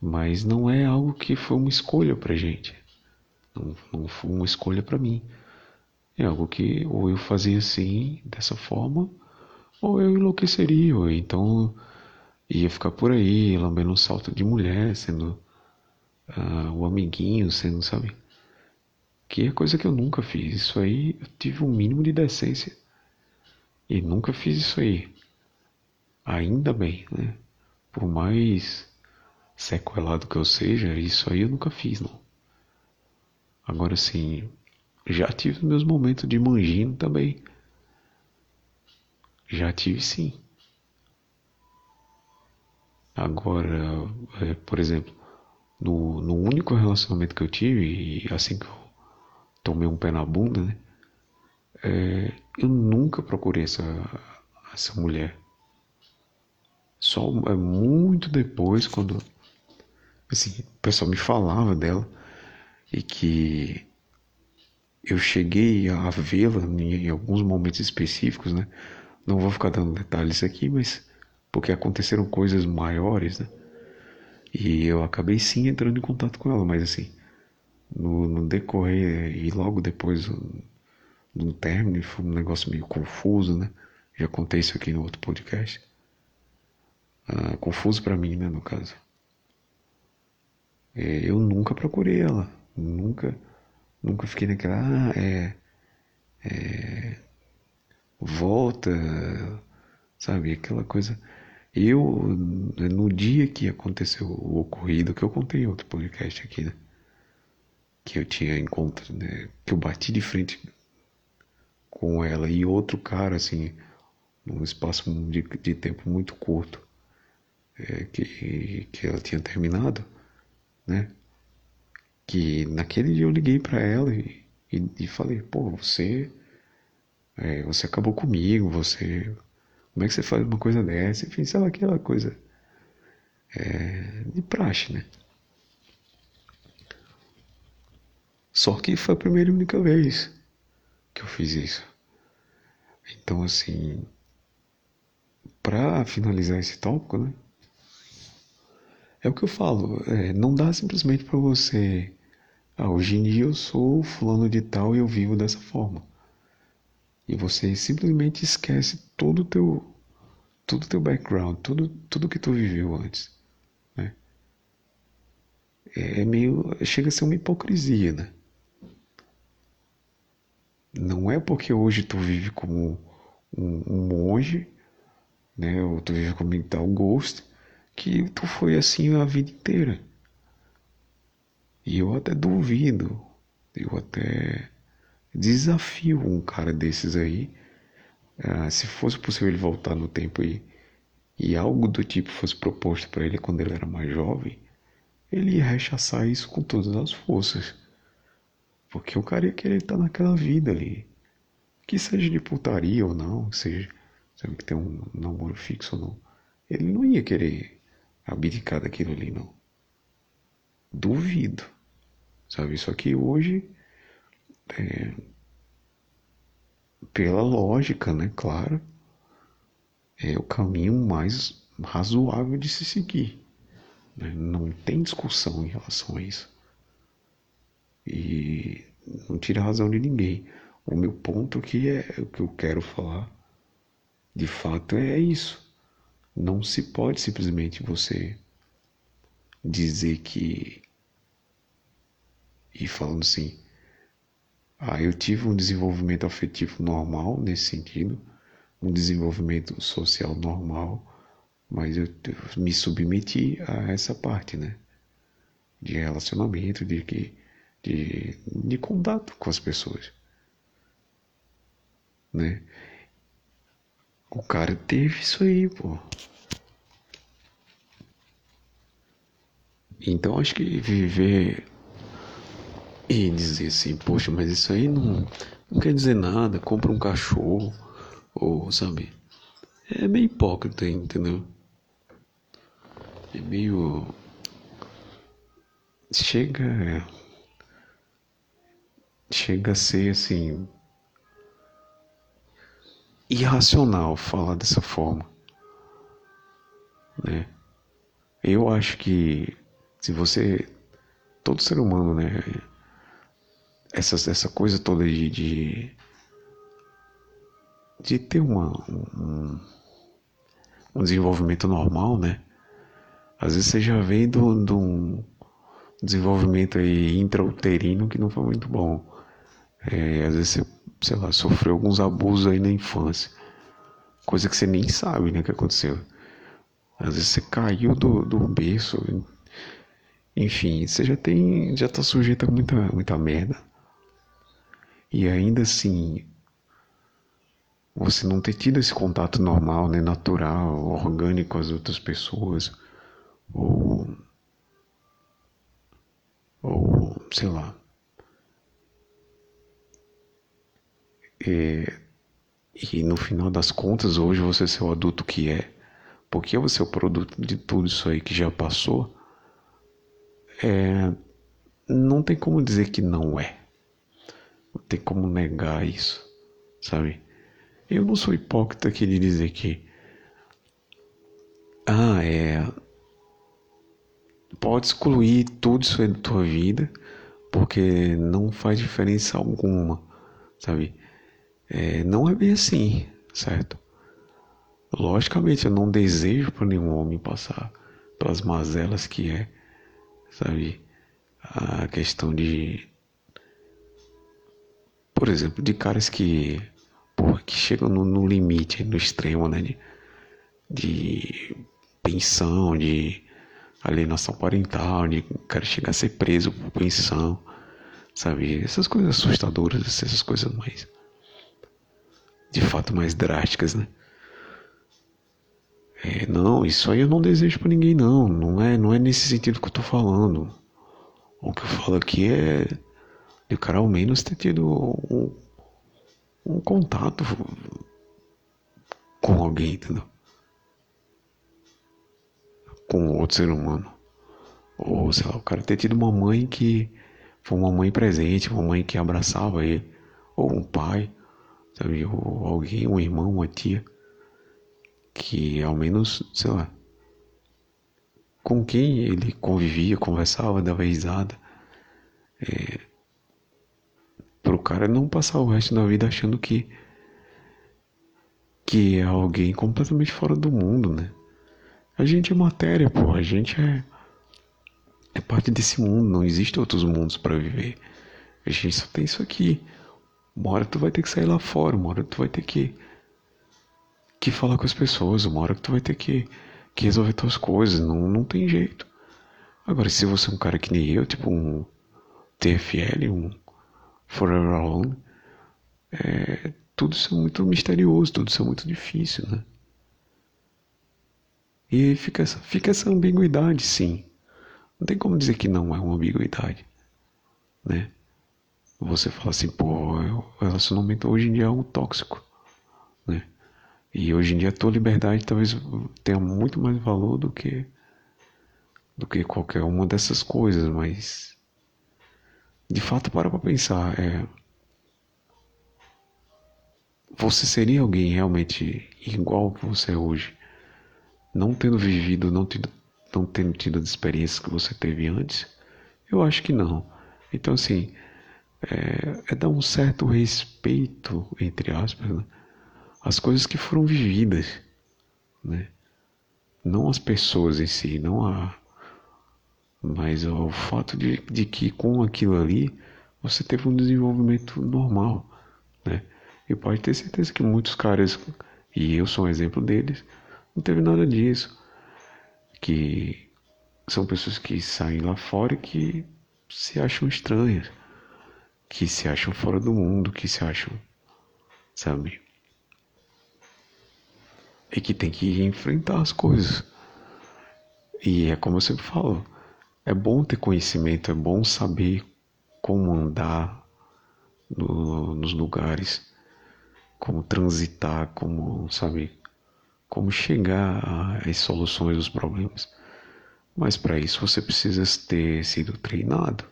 [0.00, 2.72] Mas não é algo que foi uma escolha pra gente.
[3.58, 5.22] Não, não foi uma escolha para mim.
[6.16, 9.08] É algo que ou eu fazia assim, dessa forma,
[9.80, 11.74] ou eu enlouqueceria, ou então
[12.50, 15.38] ia ficar por aí, lambendo um salto de mulher, sendo
[16.30, 18.16] uh, o amiguinho, sendo, sabe?
[19.28, 20.54] Que é coisa que eu nunca fiz.
[20.54, 22.76] Isso aí eu tive um mínimo de decência.
[23.88, 25.14] E nunca fiz isso aí.
[26.24, 27.36] Ainda bem, né?
[27.92, 28.88] Por mais
[29.56, 32.20] sequelado que eu seja, isso aí eu nunca fiz, não.
[33.68, 34.48] Agora sim,
[35.06, 37.42] já tive meus momentos de manjinho também.
[39.46, 40.40] Já tive sim.
[43.14, 44.08] Agora,
[44.40, 45.14] é, por exemplo,
[45.78, 48.74] no, no único relacionamento que eu tive, e assim que eu
[49.62, 50.78] tomei um pé na bunda, né?
[51.82, 53.84] É, eu nunca procurei essa,
[54.72, 55.38] essa mulher.
[56.98, 59.22] Só é muito depois, quando
[60.32, 62.08] assim, o pessoal me falava dela
[62.92, 63.86] e que
[65.04, 68.66] eu cheguei a vê-la em alguns momentos específicos, né?
[69.26, 71.06] Não vou ficar dando detalhes aqui, mas
[71.52, 73.48] porque aconteceram coisas maiores, né?
[74.52, 77.10] E eu acabei sim entrando em contato com ela, mas assim,
[77.94, 80.28] no, no decorrer e logo depois
[81.34, 83.70] do término, foi um negócio meio confuso, né?
[84.16, 85.80] Já contei isso aqui no outro podcast.
[87.28, 88.94] Ah, confuso para mim, né, no caso.
[90.94, 93.36] É, eu nunca procurei ela, nunca,
[94.02, 95.54] nunca fiquei naquela, ah, é,
[96.44, 97.16] é,
[98.20, 98.90] volta,
[100.18, 101.18] sabe, aquela coisa.
[101.74, 102.00] Eu,
[102.90, 106.72] no dia que aconteceu o ocorrido, que eu contei em outro podcast aqui, né?
[108.04, 109.48] Que eu tinha encontro, né?
[109.64, 110.60] Que eu bati de frente
[111.90, 113.74] com ela e outro cara, assim,
[114.44, 116.80] num espaço de, de tempo muito curto,
[117.78, 120.04] é, que, que ela tinha terminado,
[120.86, 121.10] né?
[122.28, 126.30] Que naquele dia eu liguei para ela e, e, e, falei, pô, você,
[127.36, 129.34] é, você acabou comigo, você,
[129.94, 131.26] como é que você faz uma coisa dessa?
[131.26, 132.36] Enfim, sabe aquela coisa
[133.56, 135.04] é, de praxe, né?
[138.52, 140.30] Só que foi a primeira e única vez
[141.14, 141.86] que eu fiz isso.
[143.16, 144.04] Então, assim,
[145.62, 147.32] para finalizar esse tópico, né?
[149.22, 152.12] É o que eu falo, é, não dá simplesmente para você.
[152.78, 156.00] Ah, hoje em dia eu sou fulano de tal e eu vivo dessa forma.
[157.26, 159.94] E você simplesmente esquece todo o teu,
[160.66, 163.36] todo teu background, tudo, tudo que tu viveu antes,
[163.96, 164.14] né?
[165.96, 168.32] É meio, chega a ser uma hipocrisia, né?
[170.92, 172.96] Não é porque hoje tu vive como
[173.56, 174.68] um, um monge,
[175.56, 175.82] né?
[175.82, 177.44] Ou tu vive como tal ghost,
[177.96, 180.07] que tu foi assim a vida inteira.
[181.88, 183.18] E eu até duvido,
[183.74, 184.68] eu até
[185.34, 187.50] desafio um cara desses aí,
[188.38, 190.62] ah, se fosse possível ele voltar no tempo e,
[191.38, 194.58] e algo do tipo fosse proposto para ele quando ele era mais jovem,
[195.32, 197.74] ele ia rechaçar isso com todas as forças.
[198.90, 201.06] Porque o cara ia querer estar naquela vida ali.
[201.86, 203.88] Que seja de putaria ou não, seja
[204.36, 206.20] sabe, que tem um namoro fixo ou não.
[206.68, 207.80] Ele não ia querer
[208.26, 209.54] abdicar daquilo ali, não.
[210.92, 211.77] Duvido.
[212.48, 213.68] Sabe, só que hoje,
[214.70, 215.14] é,
[217.12, 218.80] pela lógica, né, claro,
[220.18, 223.38] é o caminho mais razoável de se seguir.
[224.16, 224.32] Né?
[224.34, 226.50] Não tem discussão em relação a isso.
[228.06, 228.84] E
[229.28, 230.46] não tira a razão de ninguém.
[230.86, 233.30] O meu ponto que é o que eu quero falar,
[234.34, 235.66] de fato, é isso.
[236.34, 238.38] Não se pode simplesmente você
[239.64, 240.82] dizer que
[242.78, 243.58] e falando assim,
[244.78, 248.20] ah, eu tive um desenvolvimento afetivo normal nesse sentido,
[248.80, 251.04] um desenvolvimento social normal,
[251.68, 252.06] mas eu
[252.56, 254.76] me submeti a essa parte, né?
[255.82, 257.34] De relacionamento, de que
[257.82, 260.12] de, de contato com as pessoas.
[262.32, 262.62] Né?
[264.30, 265.98] O cara teve isso aí, pô.
[270.00, 271.66] Então acho que viver
[273.08, 275.26] e dizer assim, poxa, mas isso aí não,
[275.70, 277.72] não quer dizer nada, compra um cachorro,
[278.34, 279.12] ou sabe?
[279.90, 281.42] É meio hipócrita, entendeu?
[283.34, 284.06] É meio.
[286.12, 287.06] Chega
[289.30, 290.66] chega a ser assim
[293.28, 295.26] irracional falar dessa forma,
[297.22, 297.46] né?
[298.42, 299.54] Eu acho que
[300.00, 300.66] se você
[301.44, 302.42] todo ser humano, né,
[303.92, 305.96] essa essa coisa toda de de,
[308.00, 309.58] de ter uma um,
[310.94, 312.40] um desenvolvimento normal, né?
[313.40, 315.22] Às vezes você já vem de um
[316.02, 319.04] desenvolvimento aí intrauterino que não foi muito bom.
[319.90, 320.66] É, às vezes você,
[321.02, 323.30] sei lá, sofreu alguns abusos aí na infância.
[324.26, 325.98] Coisa que você nem sabe, né, que aconteceu.
[326.98, 328.98] Às vezes você caiu do, do berço.
[330.36, 331.76] Enfim, você já tem.
[331.76, 333.56] já tá sujeito a muita, muita merda.
[335.12, 336.26] E ainda assim.
[337.94, 342.72] Você não ter tido esse contato normal, né, natural, orgânico com as outras pessoas.
[343.52, 344.06] Ou.
[346.62, 347.74] Ou, sei lá,
[351.40, 351.86] E,
[352.92, 355.70] e no final das contas, hoje você ser o adulto que é,
[356.30, 359.14] porque você é o produto de tudo isso aí que já passou,
[360.62, 361.12] é,
[361.88, 363.56] não tem como dizer que não é.
[364.74, 366.24] Não tem como negar isso,
[366.80, 367.20] sabe?
[367.88, 369.86] Eu não sou hipócrita aqui de dizer que.
[371.86, 372.66] Ah, é.
[374.60, 376.90] Pode excluir tudo isso aí da tua vida,
[377.52, 380.02] porque não faz diferença alguma,
[380.58, 380.94] sabe?
[381.68, 383.78] É, não é bem assim, certo?
[384.92, 387.70] Logicamente, eu não desejo para nenhum homem passar
[388.18, 389.48] pelas mazelas que é,
[390.30, 390.80] sabe?
[391.42, 392.88] A questão de,
[395.18, 396.62] por exemplo, de caras que,
[397.16, 399.60] porra, que chegam no, no limite, no extremo, né?
[399.62, 399.76] De,
[400.70, 401.56] de
[402.02, 403.24] pensão, de
[403.82, 407.42] alienação parental, de cara chegar a ser preso por pensão,
[408.14, 408.62] sabe?
[408.62, 410.86] Essas coisas assustadoras, essas coisas mais,
[412.52, 413.88] de fato, mais drásticas, né?
[416.04, 418.28] É, não, isso aí eu não desejo para ninguém não.
[418.28, 420.54] Não é, não é nesse sentido que eu tô falando.
[421.42, 422.68] O que eu falo aqui é
[423.48, 424.66] de o cara ao menos ter tido
[425.10, 425.34] um,
[426.44, 427.24] um contato
[429.22, 430.04] com alguém, entendeu?
[432.88, 433.90] Com outro ser humano.
[434.76, 436.90] Ou, sei lá, o cara ter tido uma mãe que
[437.42, 439.90] foi uma mãe presente, uma mãe que abraçava ele.
[440.36, 441.10] Ou um pai,
[441.74, 442.04] sabe?
[442.04, 443.84] Ou alguém, um irmão, uma tia
[445.12, 446.70] que ao menos, sei lá,
[448.42, 451.36] com quem ele convivia, conversava, dava risada,
[452.40, 452.78] é,
[454.42, 456.68] para o cara não passar o resto da vida achando que
[458.66, 461.10] que é alguém completamente fora do mundo, né?
[461.96, 463.82] A gente é matéria, pô, a gente é
[465.14, 467.76] é parte desse mundo, não existe outros mundos para viver.
[468.46, 469.60] A gente só tem isso aqui.
[470.36, 472.74] Uma hora tu vai ter que sair lá fora, uma hora tu vai ter que
[474.20, 476.28] que falar com as pessoas, uma hora que tu vai ter que,
[476.74, 478.86] que resolver tuas coisas, não, não tem jeito.
[479.66, 481.64] Agora, se você é um cara que nem eu, tipo um
[482.38, 483.30] TFL, um
[484.08, 484.96] Forever Alone,
[485.92, 489.44] é, tudo isso é muito misterioso, tudo isso é muito difícil, né?
[491.70, 494.04] E fica essa, fica essa ambiguidade, sim.
[494.80, 496.64] Não tem como dizer que não é uma ambiguidade,
[497.64, 497.90] né?
[498.80, 502.24] Você fala assim, pô, o relacionamento hoje em dia é um tóxico,
[503.06, 503.26] né?
[503.92, 505.56] E hoje em dia a tua liberdade talvez
[506.02, 507.66] tenha muito mais valor do que
[508.96, 511.37] do que qualquer uma dessas coisas, mas
[512.70, 514.26] de fato para para pensar, é
[517.16, 520.36] você seria alguém realmente igual que você é hoje,
[521.34, 522.68] não tendo vivido, não tendo,
[523.14, 525.46] não tendo tido as experiências que você teve antes?
[526.10, 526.86] Eu acho que não.
[527.32, 527.92] Então assim,
[528.62, 532.24] é, é dar um certo respeito, entre aspas, né?
[533.02, 534.60] as coisas que foram vividas,
[535.42, 535.68] né?
[536.64, 538.54] Não as pessoas em si, não a.
[539.88, 542.78] Mas o fato de, de que com aquilo ali
[543.22, 545.26] você teve um desenvolvimento normal,
[545.84, 546.02] né?
[546.48, 548.18] E pode ter certeza que muitos caras,
[548.76, 550.04] e eu sou um exemplo deles,
[550.54, 551.58] não teve nada disso.
[552.60, 553.30] Que
[553.88, 556.04] são pessoas que saem lá fora e que
[556.50, 557.70] se acham estranhas,
[558.68, 560.72] que se acham fora do mundo, que se acham,
[561.74, 562.20] sabe,
[564.70, 566.62] e que tem que enfrentar as coisas.
[568.04, 569.24] E é como eu sempre falo,
[569.88, 572.04] é bom ter conhecimento, é bom saber
[572.60, 573.66] como andar
[574.54, 576.12] no, nos lugares,
[576.98, 579.18] como transitar, como, sabe,
[579.88, 582.70] como chegar às soluções dos problemas.
[583.56, 586.44] Mas para isso você precisa ter sido treinado.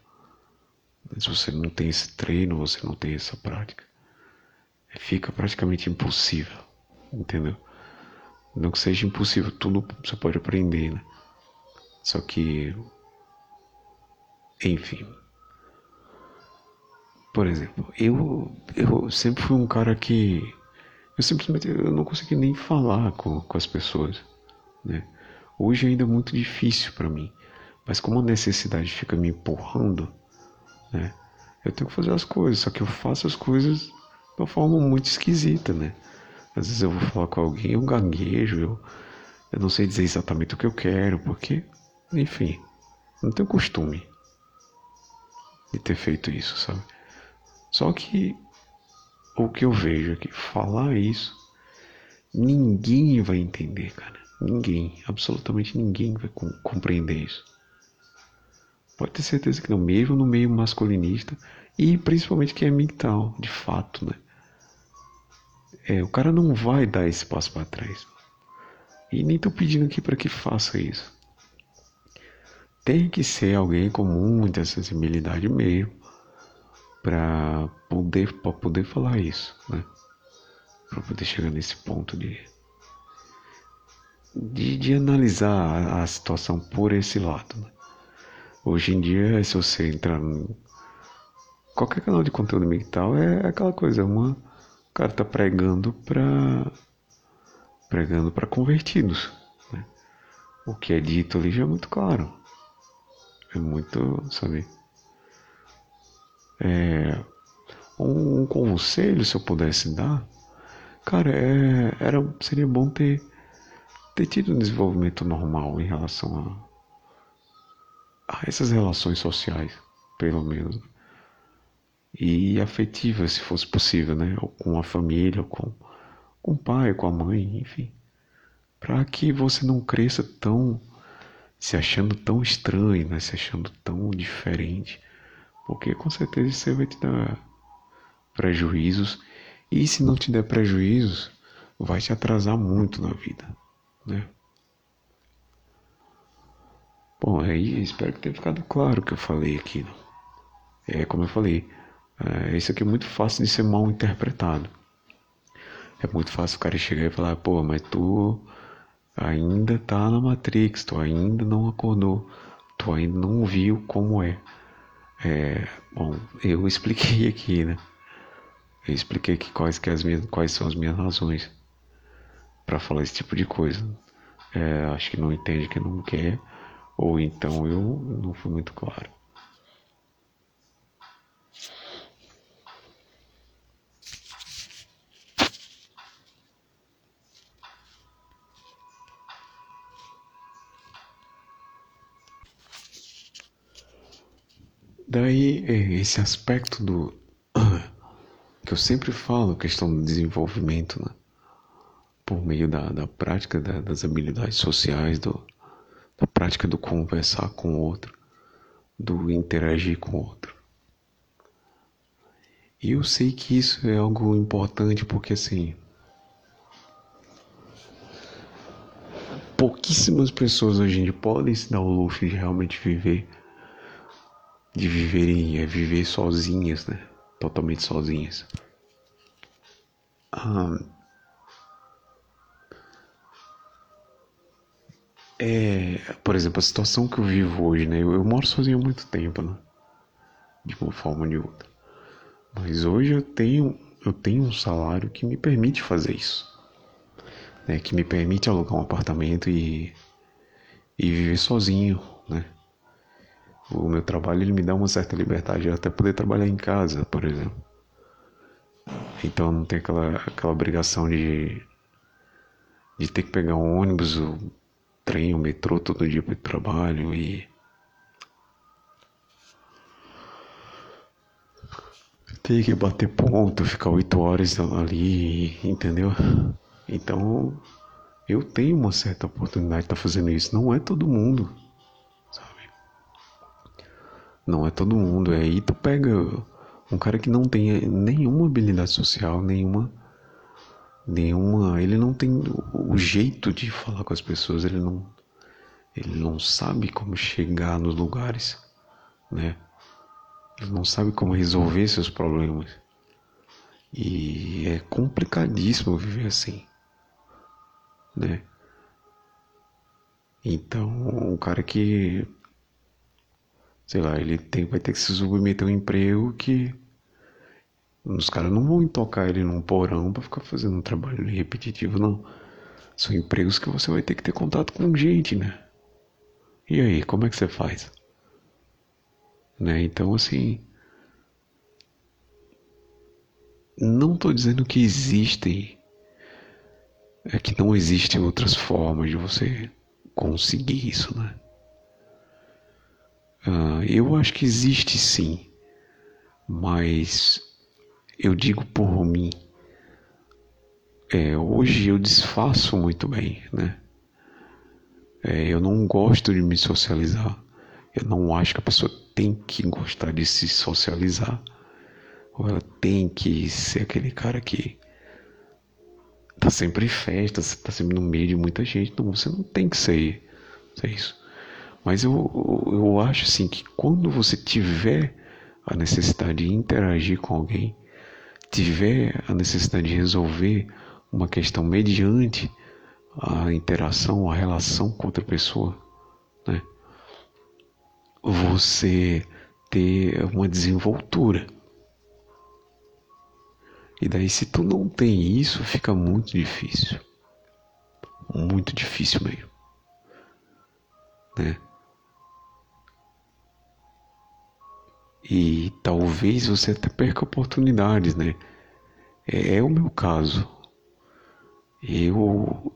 [1.19, 3.85] Se você não tem esse treino, você não tem essa prática,
[4.99, 6.57] fica praticamente impossível,
[7.13, 7.55] entendeu?
[8.57, 11.05] Não que seja impossível, tudo você pode aprender, né?
[12.03, 12.75] Só que.
[14.65, 15.07] Enfim.
[17.33, 20.55] Por exemplo, eu, eu sempre fui um cara que.
[21.19, 24.23] Eu simplesmente eu não consegui nem falar com, com as pessoas,
[24.85, 25.07] né?
[25.59, 27.33] Hoje ainda é muito difícil para mim,
[27.87, 30.11] mas como a necessidade fica me empurrando,
[30.93, 31.15] né?
[31.65, 33.93] Eu tenho que fazer as coisas, só que eu faço as coisas de
[34.39, 35.95] uma forma muito esquisita, né?
[36.55, 38.81] Às vezes eu vou falar com alguém, eu gaguejo, eu,
[39.53, 41.65] eu não sei dizer exatamente o que eu quero, porque,
[42.13, 42.61] enfim,
[43.23, 44.07] não tenho costume
[45.79, 46.83] ter feito isso, sabe?
[47.71, 48.37] Só que
[49.37, 51.37] o que eu vejo é que falar isso,
[52.33, 54.19] ninguém vai entender, cara.
[54.41, 56.31] Ninguém, absolutamente ninguém vai
[56.63, 57.45] compreender isso.
[58.97, 61.37] Pode ter certeza que não, mesmo no meio masculinista
[61.79, 64.15] e principalmente que é mental, de fato, né?
[65.89, 68.07] É, o cara não vai dar esse passo para trás.
[69.13, 71.16] E nem tô pedindo aqui para que faça isso.
[72.87, 75.93] Tem que ser alguém com muita sensibilidade mesmo
[77.03, 79.83] para poder, pra poder falar isso, né?
[80.89, 82.39] Para poder chegar nesse ponto de,
[84.37, 87.57] de, de analisar a, situação por esse lado.
[87.57, 87.69] Né?
[88.65, 90.57] Hoje em dia, se você entrar no
[91.75, 96.71] qualquer canal de conteúdo mental, é aquela coisa, uma o cara tá pregando para
[97.91, 99.33] pregando para convertidos.
[99.73, 99.85] Né?
[100.65, 102.46] O que é dito ali já é muito claro.
[103.57, 104.67] É muito, sabe?
[106.61, 107.25] É,
[107.99, 110.29] um, um, conselho, se eu pudesse dar,
[111.07, 113.23] cara, é, era, seria bom ter,
[114.15, 116.69] ter tido um desenvolvimento normal em relação
[118.29, 119.73] a, a essas relações sociais,
[120.19, 120.79] pelo menos.
[122.19, 124.37] E afetivas, se fosse possível, né?
[124.43, 125.73] Ou com a família, ou com,
[126.43, 127.91] com o pai, com a mãe, enfim.
[128.79, 130.79] Para que você não cresça tão
[131.67, 133.19] se achando tão estranho, né?
[133.19, 135.03] se achando tão diferente,
[135.67, 137.37] porque com certeza isso vai te dar
[138.37, 139.21] prejuízos
[139.69, 141.29] e se não te der prejuízos,
[141.77, 143.45] vai te atrasar muito na vida,
[144.07, 144.29] né?
[147.21, 149.83] Bom, aí espero que tenha ficado claro o que eu falei aqui.
[149.83, 149.95] Né?
[150.87, 151.69] É como eu falei,
[152.25, 154.71] é, isso aqui é muito fácil de ser mal interpretado.
[156.01, 158.41] É muito fácil o cara chegar e falar, pô, mas tu
[159.17, 162.29] ainda tá na Matrix, tu ainda não acordou,
[162.79, 164.39] tu ainda não viu como é.
[165.25, 167.77] é bom, eu expliquei aqui, né?
[168.87, 171.51] Eu expliquei aqui quais, que as minhas, quais são as minhas razões
[172.65, 173.89] para falar esse tipo de coisa.
[174.55, 176.39] É, acho que não entende que não quer,
[176.97, 177.81] ou então eu
[178.23, 179.16] não fui muito claro.
[195.17, 195.65] Daí
[195.99, 197.15] esse aspecto do
[198.67, 201.11] que eu sempre falo, questão do desenvolvimento, né?
[202.27, 205.43] por meio da, da prática da, das habilidades sociais, do,
[206.19, 208.13] da prática do conversar com o outro,
[208.99, 210.55] do interagir com o outro.
[212.83, 215.75] E eu sei que isso é algo importante porque assim
[219.57, 223.27] pouquíssimas pessoas hoje em dia podem se dar o luxo de realmente viver
[224.77, 227.09] de viverem, é viver sozinhas, né?
[227.41, 228.47] Totalmente sozinhas.
[230.33, 230.79] Ah,
[235.39, 238.03] é, por exemplo, a situação que eu vivo hoje, né?
[238.03, 239.57] Eu, eu moro sozinho há muito tempo, né?
[240.63, 241.67] De uma forma ou de outra.
[242.55, 246.47] Mas hoje eu tenho, eu tenho um salário que me permite fazer isso.
[247.67, 247.79] Né?
[247.79, 249.95] Que me permite alugar um apartamento e,
[250.99, 252.16] e viver sozinho?
[253.71, 257.25] O meu trabalho ele me dá uma certa liberdade, até poder trabalhar em casa, por
[257.25, 257.65] exemplo.
[259.25, 261.63] Então não tem aquela, aquela obrigação de,
[262.99, 264.39] de ter que pegar um ônibus, o
[265.05, 267.49] trem, o metrô todo dia para o trabalho e
[272.43, 276.13] ter que bater ponto, ficar oito horas ali, entendeu?
[276.89, 277.61] Então
[278.29, 280.55] eu tenho uma certa oportunidade de estar tá fazendo isso.
[280.55, 281.66] Não é todo mundo.
[284.47, 285.33] Não é todo mundo.
[285.33, 286.15] Aí tu pega
[286.91, 289.91] um cara que não tem nenhuma habilidade social, nenhuma.
[291.07, 291.83] Nenhuma.
[291.83, 292.31] Ele não tem
[292.73, 295.07] o jeito de falar com as pessoas, ele não.
[295.97, 298.59] Ele não sabe como chegar nos lugares,
[299.33, 299.57] né?
[300.61, 302.71] Ele não sabe como resolver seus problemas.
[303.93, 306.67] E é complicadíssimo viver assim,
[308.15, 308.43] né?
[310.45, 310.89] Então,
[311.33, 312.27] um cara que
[313.87, 316.75] sei lá, ele tem, vai ter que se submeter a um emprego que
[318.05, 322.25] os caras não vão tocar ele num porão para ficar fazendo um trabalho repetitivo, não.
[322.97, 325.63] São empregos que você vai ter que ter contato com gente, né?
[326.69, 327.93] E aí, como é que você faz?
[329.59, 329.83] Né?
[329.83, 330.61] Então, assim.
[333.79, 335.79] Não estou dizendo que existem.
[337.25, 339.71] É que não existem outras formas de você
[340.15, 341.39] conseguir isso, né?
[343.47, 345.47] Uh, eu acho que existe sim,
[346.49, 347.41] mas
[348.19, 349.31] eu digo por mim.
[351.13, 353.79] É, hoje eu desfaço muito bem, né?
[355.23, 357.41] É, eu não gosto de me socializar.
[357.95, 361.41] Eu não acho que a pessoa tem que gostar de se socializar.
[362.35, 364.79] Ou ela tem que ser aquele cara que
[366.39, 368.93] tá sempre em festa, tá sempre no meio de muita gente.
[368.99, 370.29] Não, você não tem que ser,
[370.75, 371.26] ser isso.
[371.87, 375.15] Mas eu, eu acho assim que quando você tiver
[375.65, 377.77] a necessidade de interagir com alguém,
[378.51, 380.67] tiver a necessidade de resolver
[381.13, 382.51] uma questão mediante
[383.17, 385.79] a interação, a relação com outra pessoa,
[386.45, 386.61] né?
[388.21, 389.25] Você
[389.71, 391.47] ter uma desenvoltura.
[394.03, 396.99] E daí se tu não tem isso, fica muito difícil.
[398.35, 399.49] Muito difícil mesmo.
[401.39, 401.57] Né?
[405.29, 408.37] E talvez você até perca oportunidades, né?
[409.27, 410.49] É, é o meu caso.
[411.83, 412.73] Eu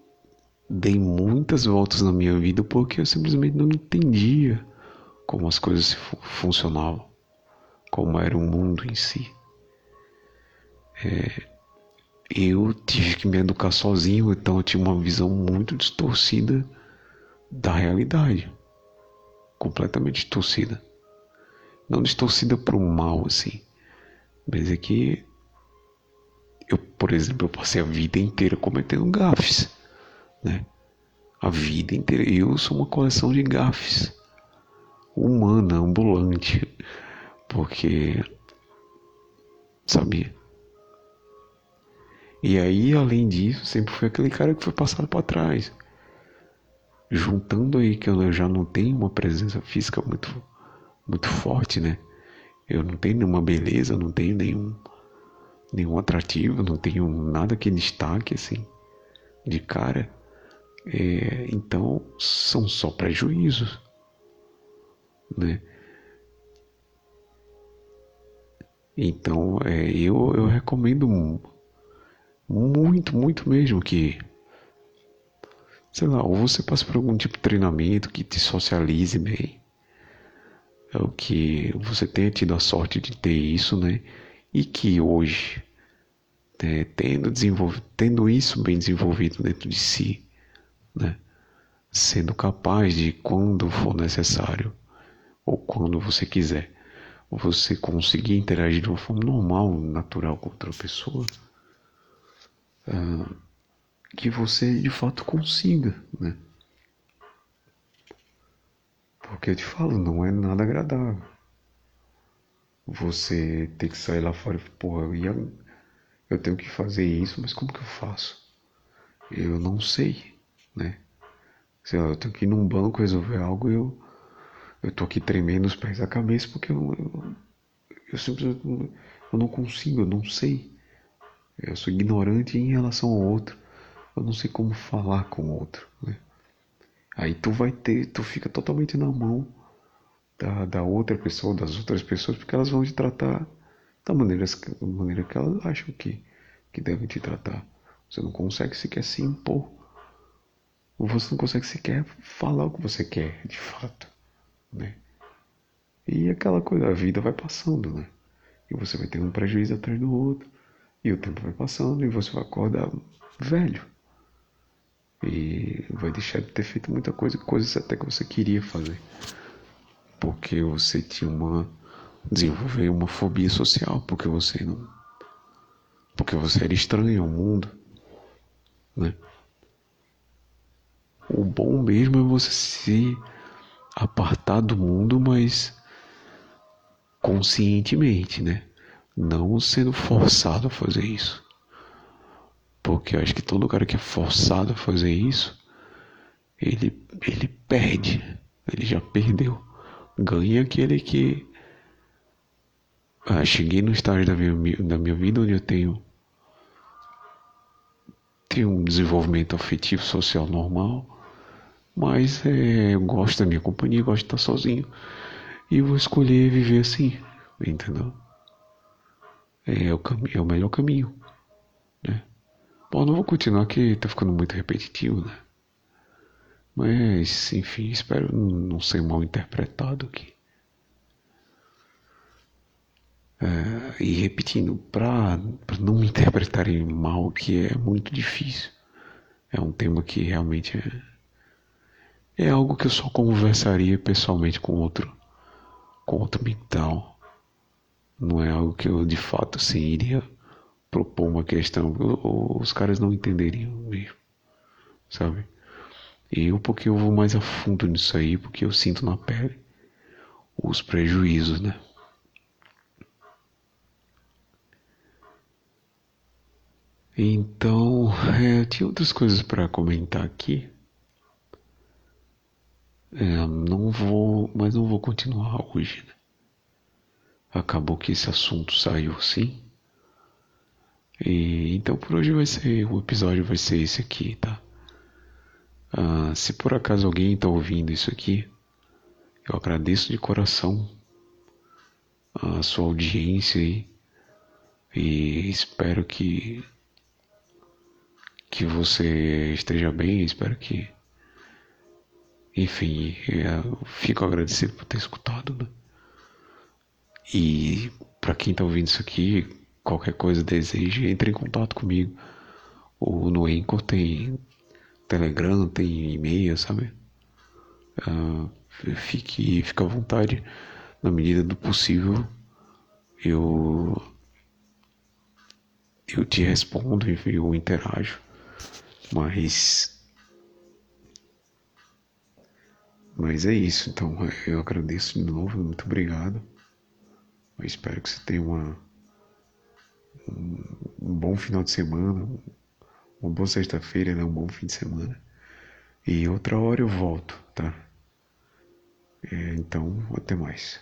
[0.69, 4.65] dei muitas voltas na minha vida porque eu simplesmente não entendia
[5.29, 7.09] como as coisas funcionavam,
[7.93, 9.31] como era o mundo em si.
[11.05, 11.43] É,
[12.35, 16.69] eu tive que me educar sozinho, então eu tinha uma visão muito distorcida
[17.49, 18.53] da realidade,
[19.57, 20.90] completamente distorcida
[21.91, 23.61] não distorcida para o mal, assim.
[24.47, 25.25] Mas é que
[26.69, 29.69] eu, por exemplo, eu passei a vida inteira cometendo gafes,
[30.43, 30.65] né?
[31.43, 32.23] A vida inteira.
[32.31, 34.15] Eu sou uma coleção de gafes.
[35.17, 36.63] Humana, ambulante.
[37.49, 38.23] Porque.
[39.85, 40.33] Sabia?
[42.43, 45.73] E aí, além disso, sempre fui aquele cara que foi passado para trás.
[47.11, 50.41] Juntando aí que eu já não tenho uma presença física muito
[51.11, 51.99] muito forte, né?
[52.69, 54.75] Eu não tenho nenhuma beleza, não tenho nenhum,
[55.73, 58.65] nenhum atrativo, não tenho nada que destaque assim
[59.47, 60.09] de cara.
[60.87, 63.79] É, então são só prejuízos,
[65.37, 65.61] né?
[68.97, 71.09] Então é, eu, eu recomendo
[72.49, 74.19] muito, muito mesmo que,
[75.93, 79.60] sei lá, ou você passe por algum tipo de treinamento que te socialize bem,
[81.17, 84.01] que você tenha tido a sorte de ter isso, né?
[84.53, 85.63] E que hoje,
[86.61, 87.31] né, tendo,
[87.97, 90.25] tendo isso bem desenvolvido dentro de si,
[90.95, 91.17] né?
[91.93, 94.73] Sendo capaz de, quando for necessário,
[95.47, 96.73] ou quando você quiser,
[97.31, 101.25] você conseguir interagir de uma forma normal, natural com outra pessoa,
[102.89, 103.37] uh,
[104.17, 106.37] que você de fato consiga, né?
[109.31, 111.23] Porque eu te falo, não é nada agradável.
[112.87, 115.53] Você ter que sair lá fora e, porra, eu, ia,
[116.29, 118.37] eu tenho que fazer isso, mas como que eu faço?
[119.31, 120.35] Eu não sei,
[120.75, 120.99] né?
[121.85, 123.97] Sei lá, eu tenho que ir num banco resolver algo e eu,
[124.83, 127.37] eu tô aqui tremendo os pés da cabeça porque eu, eu,
[128.13, 128.67] eu simplesmente
[129.33, 130.77] eu não consigo, eu não sei.
[131.57, 133.57] Eu sou ignorante em relação ao outro.
[134.17, 136.19] Eu não sei como falar com o outro, né?
[137.21, 139.47] Aí tu vai ter, tu fica totalmente na mão
[140.39, 143.47] da, da outra pessoa, das outras pessoas, porque elas vão te tratar
[144.07, 146.25] da maneira, da maneira que elas acham que,
[146.73, 147.63] que devem te tratar.
[148.09, 149.71] Você não consegue sequer se impor.
[150.99, 154.09] Você não consegue sequer falar o que você quer, de fato.
[154.73, 154.95] Né?
[156.09, 158.07] E aquela coisa, a vida vai passando, né?
[158.71, 160.49] E você vai tendo um prejuízo atrás do outro.
[161.05, 162.91] E o tempo vai passando e você vai acordar
[163.39, 163.85] velho.
[165.23, 168.99] E vai deixar de ter feito muita coisa, coisas até que você queria fazer.
[170.19, 171.69] Porque você tinha uma.
[172.31, 174.89] desenvolveu uma fobia social, porque você não.
[176.17, 177.69] Porque você era estranho ao mundo.
[178.97, 179.15] Né?
[181.29, 183.19] O bom mesmo é você se
[183.95, 185.79] apartar do mundo, mas
[187.21, 188.63] conscientemente, né?
[189.17, 191.45] Não sendo forçado a fazer isso.
[192.83, 195.59] Porque eu acho que todo cara que é forçado a fazer isso,
[196.61, 198.23] ele, ele perde.
[198.73, 199.63] Ele já perdeu.
[200.19, 201.47] Ganha aquele que.
[203.27, 206.03] Ah, cheguei no estágio da minha, da minha vida onde eu tenho,
[208.49, 211.07] tenho um desenvolvimento afetivo social normal,
[211.95, 214.87] mas é, eu gosto da minha companhia, gosto de estar sozinho.
[215.71, 217.17] E vou escolher viver assim,
[217.65, 218.13] entendeu?
[219.67, 220.01] É o,
[220.35, 221.15] é o melhor caminho?
[222.91, 225.39] Bom, não vou continuar que tá ficando muito repetitivo, né?
[226.75, 230.35] Mas, enfim, espero não ser mal interpretado aqui.
[233.41, 235.39] É, e repetindo, para
[235.79, 238.71] não me interpretarem mal, que é muito difícil.
[239.53, 240.77] É um tema que realmente
[242.37, 245.17] é, é algo que eu só conversaria pessoalmente com outro,
[246.05, 247.19] com outro mental.
[248.19, 250.23] Não é algo que eu de fato assim iria
[250.91, 251.95] propor uma questão,
[252.59, 254.17] os caras não entenderiam mesmo,
[255.09, 255.47] sabe?
[256.31, 259.59] Eu, porque eu vou mais a fundo nisso aí, porque eu sinto na pele
[260.57, 261.79] os prejuízos, né?
[267.17, 270.71] Então, é, tinha outras coisas para comentar aqui.
[273.13, 276.05] É, não vou, mas não vou continuar hoje.
[276.07, 276.15] Né?
[277.53, 279.61] Acabou que esse assunto saiu assim.
[281.25, 284.61] E então por hoje vai ser o episódio vai ser esse aqui, tá?
[285.93, 288.49] Ah, se por acaso alguém está ouvindo isso aqui,
[289.49, 290.89] eu agradeço de coração
[292.35, 293.87] a sua audiência aí
[294.95, 296.65] e espero que
[298.51, 300.89] que você esteja bem, espero que
[302.57, 305.69] enfim, eu fico agradecido por ter escutado, né?
[307.33, 307.91] E
[308.21, 312.17] para quem está ouvindo isso aqui, qualquer coisa deseje, entre em contato comigo.
[312.99, 314.39] O no Anchor tem
[315.09, 316.93] Telegram, tem e-mail, sabe?
[318.07, 318.51] Uh,
[318.97, 320.43] fique, fique à vontade,
[321.03, 322.27] na medida do possível,
[323.25, 324.01] eu
[326.17, 328.21] eu te respondo, eu interajo,
[329.13, 330.01] mas
[333.17, 334.17] mas é isso, então
[334.47, 336.43] eu agradeço de novo, muito obrigado.
[337.59, 338.79] Eu espero que você tenha uma,
[340.37, 342.29] um, bom final de semana,
[343.21, 344.25] uma boa sexta-feira, né?
[344.25, 345.21] um bom fim de semana.
[346.07, 347.75] E outra hora eu volto, tá?
[349.31, 350.81] É, então, até mais.